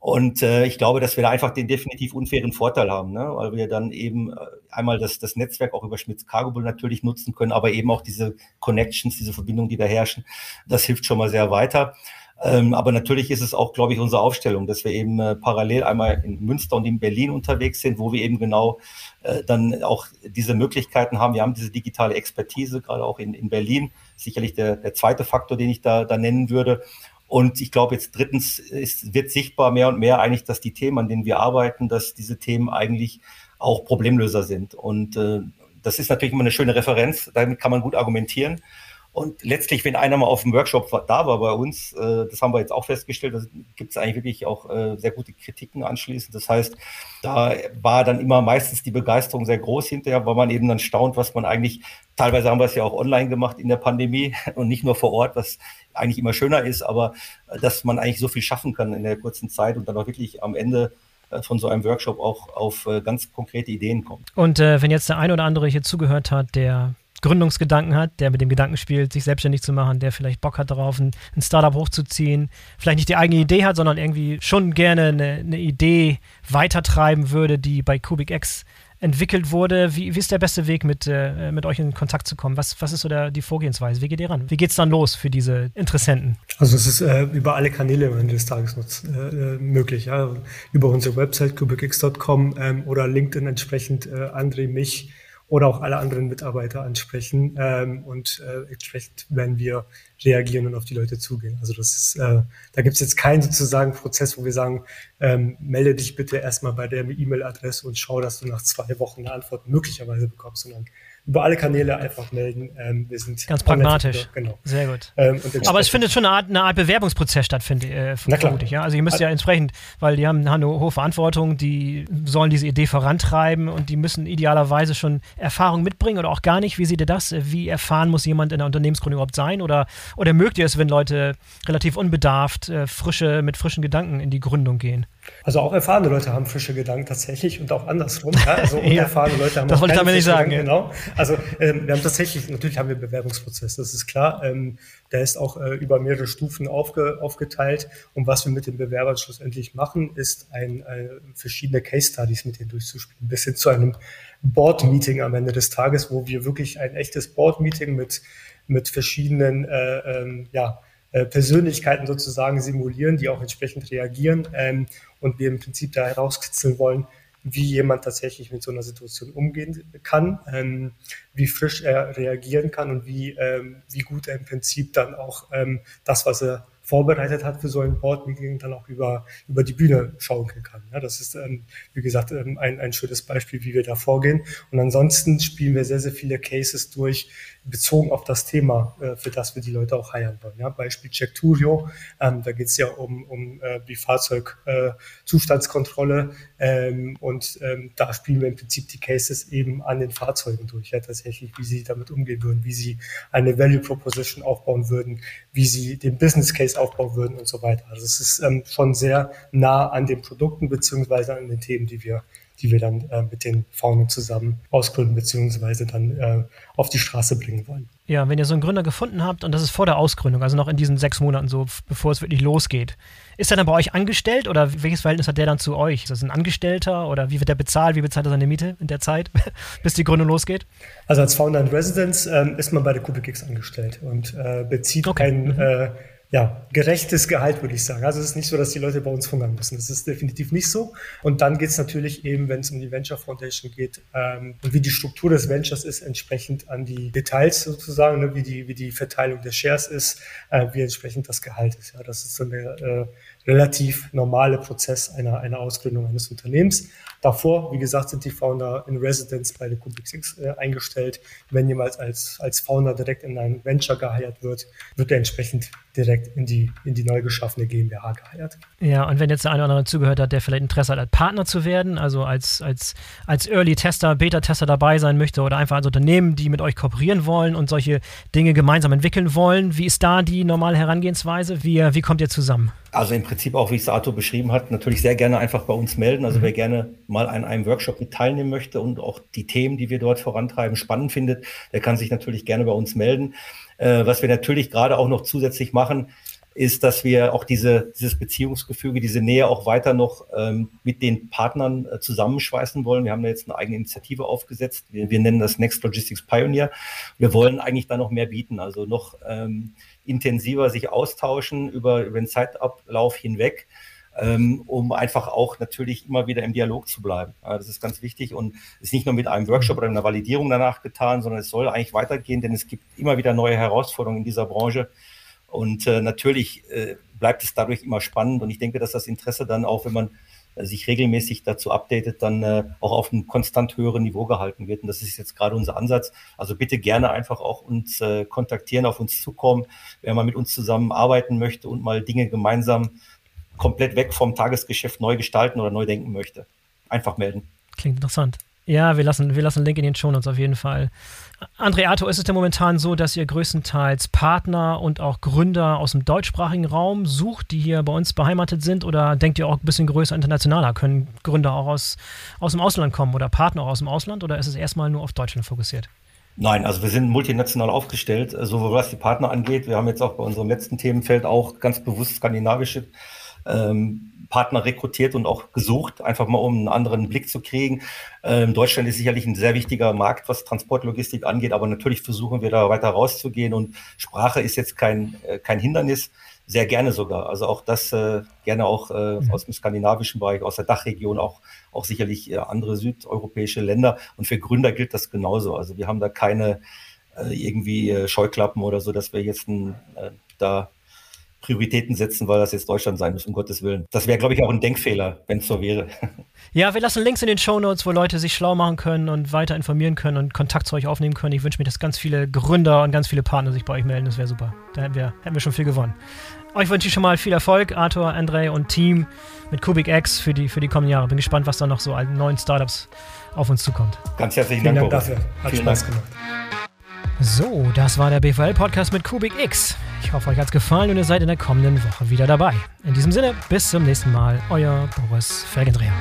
[0.00, 3.30] Und äh, ich glaube, dass wir da einfach den definitiv unfairen Vorteil haben, ne?
[3.34, 4.36] weil wir dann eben äh,
[4.70, 8.00] einmal das, das Netzwerk auch über Schmitz Cargo Bull natürlich nutzen können, aber eben auch
[8.00, 10.24] diese Connections, diese Verbindungen, die da herrschen,
[10.66, 11.94] das hilft schon mal sehr weiter.
[12.42, 15.84] Ähm, aber natürlich ist es auch, glaube ich, unsere Aufstellung, dass wir eben äh, parallel
[15.84, 18.80] einmal in Münster und in Berlin unterwegs sind, wo wir eben genau
[19.22, 21.34] äh, dann auch diese Möglichkeiten haben.
[21.34, 25.58] Wir haben diese digitale Expertise, gerade auch in, in Berlin, sicherlich der, der zweite Faktor,
[25.58, 26.82] den ich da, da nennen würde.
[27.30, 30.98] Und ich glaube, jetzt drittens ist, wird sichtbar mehr und mehr eigentlich, dass die Themen,
[30.98, 33.20] an denen wir arbeiten, dass diese Themen eigentlich
[33.60, 34.74] auch Problemlöser sind.
[34.74, 35.38] Und äh,
[35.80, 37.30] das ist natürlich immer eine schöne Referenz.
[37.32, 38.60] Damit kann man gut argumentieren.
[39.12, 42.52] Und letztlich, wenn einer mal auf dem Workshop da war bei uns, äh, das haben
[42.52, 43.40] wir jetzt auch festgestellt, da
[43.74, 46.32] gibt es eigentlich wirklich auch äh, sehr gute Kritiken anschließend.
[46.32, 46.76] Das heißt,
[47.22, 51.16] da war dann immer meistens die Begeisterung sehr groß hinterher, weil man eben dann staunt,
[51.16, 51.80] was man eigentlich,
[52.14, 55.12] teilweise haben wir es ja auch online gemacht in der Pandemie und nicht nur vor
[55.12, 55.58] Ort, was
[55.94, 57.14] eigentlich immer schöner ist, aber
[57.48, 60.06] äh, dass man eigentlich so viel schaffen kann in der kurzen Zeit und dann auch
[60.06, 60.92] wirklich am Ende
[61.30, 64.28] äh, von so einem Workshop auch auf äh, ganz konkrete Ideen kommt.
[64.34, 68.30] Und äh, wenn jetzt der ein oder andere hier zugehört hat, der Gründungsgedanken hat, der
[68.30, 71.42] mit dem Gedanken spielt, sich selbstständig zu machen, der vielleicht Bock hat darauf, ein, ein
[71.42, 76.18] Startup hochzuziehen, vielleicht nicht die eigene Idee hat, sondern irgendwie schon gerne eine, eine Idee
[76.48, 78.64] weitertreiben würde, die bei CubicX
[79.00, 79.96] entwickelt wurde.
[79.96, 82.56] Wie, wie ist der beste Weg, mit, äh, mit euch in Kontakt zu kommen?
[82.56, 84.00] Was, was ist so der, die Vorgehensweise?
[84.02, 84.48] Wie geht ihr ran?
[84.48, 86.36] Wie geht es dann los für diese Interessenten?
[86.58, 90.06] Also es ist äh, über alle Kanäle am Ende des Tages äh, äh, möglich.
[90.06, 90.34] Ja?
[90.72, 95.10] Über unsere Website kubikx.com ähm, oder LinkedIn entsprechend äh, André, mich
[95.50, 99.84] oder auch alle anderen Mitarbeiter ansprechen ähm, und äh, entsprechend werden wir
[100.24, 101.58] reagieren und auf die Leute zugehen.
[101.60, 102.42] Also das ist, äh,
[102.72, 104.84] da gibt es jetzt keinen sozusagen Prozess, wo wir sagen,
[105.18, 109.22] ähm, melde dich bitte erstmal bei der E-Mail-Adresse und schau, dass du nach zwei Wochen
[109.22, 110.84] eine Antwort möglicherweise bekommst, sondern
[111.26, 112.70] über alle Kanäle einfach melden.
[112.78, 114.28] Ähm, wir sind ganz pragmatisch.
[114.34, 114.58] Genau.
[114.64, 115.12] Sehr gut.
[115.16, 118.70] Ähm, Aber es findet schon eine Art, eine Art Bewerbungsprozess statt, finde äh, ich.
[118.70, 118.82] Ja?
[118.82, 122.66] Also ihr müsst ja entsprechend, weil die haben, haben eine hohe Verantwortung, die sollen diese
[122.66, 126.78] Idee vorantreiben und die müssen idealerweise schon Erfahrung mitbringen oder auch gar nicht.
[126.78, 127.34] Wie seht ihr das?
[127.38, 129.62] Wie erfahren muss jemand in der Unternehmensgründung überhaupt sein?
[129.62, 131.36] Oder, oder mögt ihr es, wenn Leute
[131.68, 135.06] relativ unbedarft, äh, frische, mit frischen Gedanken in die Gründung gehen?
[135.42, 138.32] Also auch erfahrene Leute haben frische Gedanken tatsächlich und auch andersrum.
[138.44, 138.54] Ja?
[138.54, 140.50] Also unerfahrene ja, Leute haben das wollte ich damit nicht sagen.
[140.50, 140.92] Genau.
[141.16, 144.42] Also ähm, wir haben tatsächlich, natürlich haben wir Bewerbungsprozess, das ist klar.
[144.44, 144.78] Ähm,
[145.12, 147.88] der ist auch äh, über mehrere Stufen aufge, aufgeteilt.
[148.14, 152.60] Und was wir mit den Bewerbern schlussendlich machen, ist ein, ein, verschiedene Case Studies mit
[152.60, 153.96] denen durchzuspielen, bis hin zu einem
[154.42, 158.22] Board-Meeting am Ende des Tages, wo wir wirklich ein echtes Board-Meeting mit,
[158.66, 160.80] mit verschiedenen äh, ähm, ja,
[161.12, 164.86] äh, Persönlichkeiten sozusagen simulieren, die auch entsprechend reagieren ähm,
[165.20, 167.06] und wir im Prinzip da herauskitzeln wollen,
[167.42, 170.92] wie jemand tatsächlich mit so einer Situation umgehen kann, ähm,
[171.34, 175.48] wie frisch er reagieren kann und wie, ähm, wie gut er im Prinzip dann auch
[175.52, 179.74] ähm, das, was er vorbereitet hat für so ein Board-Meeting, dann auch über, über die
[179.74, 180.82] Bühne schaukeln kann.
[180.92, 181.62] Ja, das ist, ähm,
[181.94, 184.42] wie gesagt, ähm, ein, ein schönes Beispiel, wie wir da vorgehen.
[184.72, 187.30] Und ansonsten spielen wir sehr, sehr viele Cases durch,
[187.64, 190.58] bezogen auf das Thema, äh, für das wir die Leute auch heiern wollen.
[190.58, 191.88] Ja, Beispiel Checkturio,
[192.20, 198.12] ähm, da geht es ja um, um äh, die Fahrzeugzustandskontrolle äh, ähm, und ähm, da
[198.12, 201.84] spielen wir im Prinzip die Cases eben an den Fahrzeugen durch, ja, tatsächlich, wie sie
[201.84, 202.98] damit umgehen würden, wie sie
[203.30, 205.20] eine Value Proposition aufbauen würden,
[205.52, 207.84] wie sie den Business Case aufbauen würden und so weiter.
[207.90, 212.02] Also es ist ähm, schon sehr nah an den Produkten beziehungsweise an den Themen, die
[212.02, 212.24] wir
[212.60, 216.44] die wir dann äh, mit den Faunen zusammen ausgründen beziehungsweise dann äh,
[216.76, 217.88] auf die Straße bringen wollen.
[218.06, 220.56] Ja, wenn ihr so einen Gründer gefunden habt und das ist vor der Ausgründung, also
[220.56, 222.96] noch in diesen sechs Monaten so, bevor es wirklich losgeht,
[223.36, 226.02] ist er dann bei euch angestellt oder welches Verhältnis hat der dann zu euch?
[226.02, 227.96] Ist das ein Angestellter oder wie wird der bezahlt?
[227.96, 229.30] Wie bezahlt er seine Miete in der Zeit,
[229.82, 230.66] bis die Gründung losgeht?
[231.06, 235.06] Also als Founder in Residence ähm, ist man bei der Kubikix angestellt und äh, bezieht
[235.06, 235.24] okay.
[235.24, 235.90] ein mhm.
[236.32, 238.04] Ja, gerechtes Gehalt, würde ich sagen.
[238.04, 239.74] Also es ist nicht so, dass die Leute bei uns hungern müssen.
[239.74, 240.92] Das ist definitiv nicht so.
[241.24, 244.72] Und dann geht es natürlich eben, wenn es um die Venture Foundation geht ähm, und
[244.72, 248.74] wie die Struktur des Ventures ist, entsprechend an die Details sozusagen, ne, wie, die, wie
[248.74, 250.20] die Verteilung der Shares ist,
[250.50, 251.94] äh, wie entsprechend das Gehalt ist.
[251.94, 253.06] Ja, das ist so der äh,
[253.50, 256.88] relativ normale Prozess einer, einer Ausgründung eines Unternehmens.
[257.22, 261.20] Davor, wie gesagt, sind die Founder in Residence bei der Kubix äh, eingestellt.
[261.50, 266.36] Wenn jemals als, als Founder direkt in ein Venture geheiert wird, wird er entsprechend direkt
[266.36, 268.58] in die, in die neu geschaffene GmbH geheiert.
[268.80, 271.10] Ja, und wenn jetzt der eine oder andere zugehört hat, der vielleicht Interesse hat, als
[271.10, 272.94] Partner zu werden, also als, als,
[273.26, 277.54] als Early-Tester, Beta-Tester dabei sein möchte oder einfach als Unternehmen, die mit euch kooperieren wollen
[277.54, 278.00] und solche
[278.34, 281.64] Dinge gemeinsam entwickeln wollen, wie ist da die normale Herangehensweise?
[281.64, 282.72] Wie, wie kommt ihr zusammen?
[282.92, 285.96] Also im Prinzip auch, wie es Arthur beschrieben hat, natürlich sehr gerne einfach bei uns
[285.96, 286.24] melden.
[286.24, 286.42] Also mhm.
[286.42, 289.98] wer gerne mal an einem Workshop mit teilnehmen möchte und auch die Themen, die wir
[290.00, 293.34] dort vorantreiben, spannend findet, der kann sich natürlich gerne bei uns melden.
[293.80, 296.10] Äh, was wir natürlich gerade auch noch zusätzlich machen,
[296.54, 301.30] ist, dass wir auch diese, dieses Beziehungsgefüge, diese Nähe auch weiter noch ähm, mit den
[301.30, 303.04] Partnern äh, zusammenschweißen wollen.
[303.04, 304.84] Wir haben da jetzt eine eigene Initiative aufgesetzt.
[304.90, 306.70] Wir, wir nennen das Next Logistics Pioneer.
[307.16, 309.72] Wir wollen eigentlich da noch mehr bieten, also noch ähm,
[310.04, 313.66] intensiver sich austauschen über, über den Zeitablauf hinweg,
[314.18, 317.34] ähm, um einfach auch natürlich immer wieder im Dialog zu bleiben.
[317.42, 320.82] Das ist ganz wichtig und ist nicht nur mit einem Workshop oder einer Validierung danach
[320.82, 324.46] getan, sondern es soll eigentlich weitergehen, denn es gibt immer wieder neue Herausforderungen in dieser
[324.46, 324.90] Branche.
[325.46, 329.46] Und äh, natürlich äh, bleibt es dadurch immer spannend und ich denke, dass das Interesse
[329.46, 330.10] dann auch, wenn man
[330.56, 334.82] sich regelmäßig dazu updatet, dann äh, auch auf einem konstant höheren Niveau gehalten wird.
[334.82, 336.12] Und das ist jetzt gerade unser Ansatz.
[336.36, 339.66] Also bitte gerne einfach auch uns äh, kontaktieren, auf uns zukommen,
[340.02, 342.90] wer mal mit uns zusammen arbeiten möchte und mal Dinge gemeinsam
[343.60, 346.46] komplett weg vom Tagesgeschäft neu gestalten oder neu denken möchte.
[346.88, 347.46] Einfach melden.
[347.76, 348.38] Klingt interessant.
[348.66, 350.90] Ja, wir lassen, wir lassen Link in den Show Notes auf jeden Fall.
[351.56, 356.04] Andreato, ist es denn momentan so, dass ihr größtenteils Partner und auch Gründer aus dem
[356.04, 358.84] deutschsprachigen Raum sucht, die hier bei uns beheimatet sind?
[358.84, 360.72] Oder denkt ihr auch ein bisschen größer internationaler?
[360.72, 361.96] Können Gründer auch aus,
[362.38, 364.24] aus dem Ausland kommen oder Partner auch aus dem Ausland?
[364.24, 365.88] Oder ist es erstmal nur auf Deutschland fokussiert?
[366.36, 369.66] Nein, also wir sind multinational aufgestellt, sowohl was die Partner angeht.
[369.66, 372.84] Wir haben jetzt auch bei unserem letzten Themenfeld auch ganz bewusst skandinavische
[373.46, 377.82] ähm, Partner rekrutiert und auch gesucht, einfach mal um einen anderen Blick zu kriegen.
[378.22, 382.50] Ähm, Deutschland ist sicherlich ein sehr wichtiger Markt, was Transportlogistik angeht, aber natürlich versuchen wir
[382.50, 386.10] da weiter rauszugehen und Sprache ist jetzt kein, äh, kein Hindernis,
[386.46, 387.28] sehr gerne sogar.
[387.28, 389.30] Also auch das äh, gerne auch äh, mhm.
[389.30, 393.98] aus dem skandinavischen Bereich, aus der Dachregion, auch, auch sicherlich äh, andere südeuropäische Länder.
[394.16, 395.56] Und für Gründer gilt das genauso.
[395.56, 396.60] Also wir haben da keine
[397.16, 399.76] äh, irgendwie äh, Scheuklappen oder so, dass wir jetzt ein,
[400.38, 400.70] da
[401.40, 403.86] Prioritäten setzen, weil das jetzt Deutschland sein muss, um Gottes Willen.
[403.90, 405.86] Das wäre, glaube ich, auch ein Denkfehler, wenn es so wäre.
[406.52, 409.32] Ja, wir lassen Links in den Show Notes, wo Leute sich schlau machen können und
[409.32, 411.32] weiter informieren können und Kontakt zu euch aufnehmen können.
[411.32, 414.06] Ich wünsche mir, dass ganz viele Gründer und ganz viele Partner sich bei euch melden.
[414.06, 414.54] Das wäre super.
[414.74, 415.94] Da hätten wir, hätten wir schon viel gewonnen.
[416.54, 419.06] Euch wünsche ich schon mal viel Erfolg, Arthur, Andre und Team
[419.50, 421.06] mit Kubik X für die, für die kommenden Jahre.
[421.06, 422.88] Bin gespannt, was da noch so an neuen Startups
[423.36, 423.98] auf uns zukommt.
[424.18, 425.16] Ganz herzlichen Vielen Dank, Dank dafür.
[425.44, 425.92] Hat Vielen Spaß Dank.
[425.92, 426.49] gemacht.
[427.22, 429.76] So, das war der BVL-Podcast mit Kubik X.
[430.02, 432.54] Ich hoffe, euch hat es gefallen und ihr seid in der kommenden Woche wieder dabei.
[432.82, 435.92] In diesem Sinne, bis zum nächsten Mal, euer Boris Felgendreher.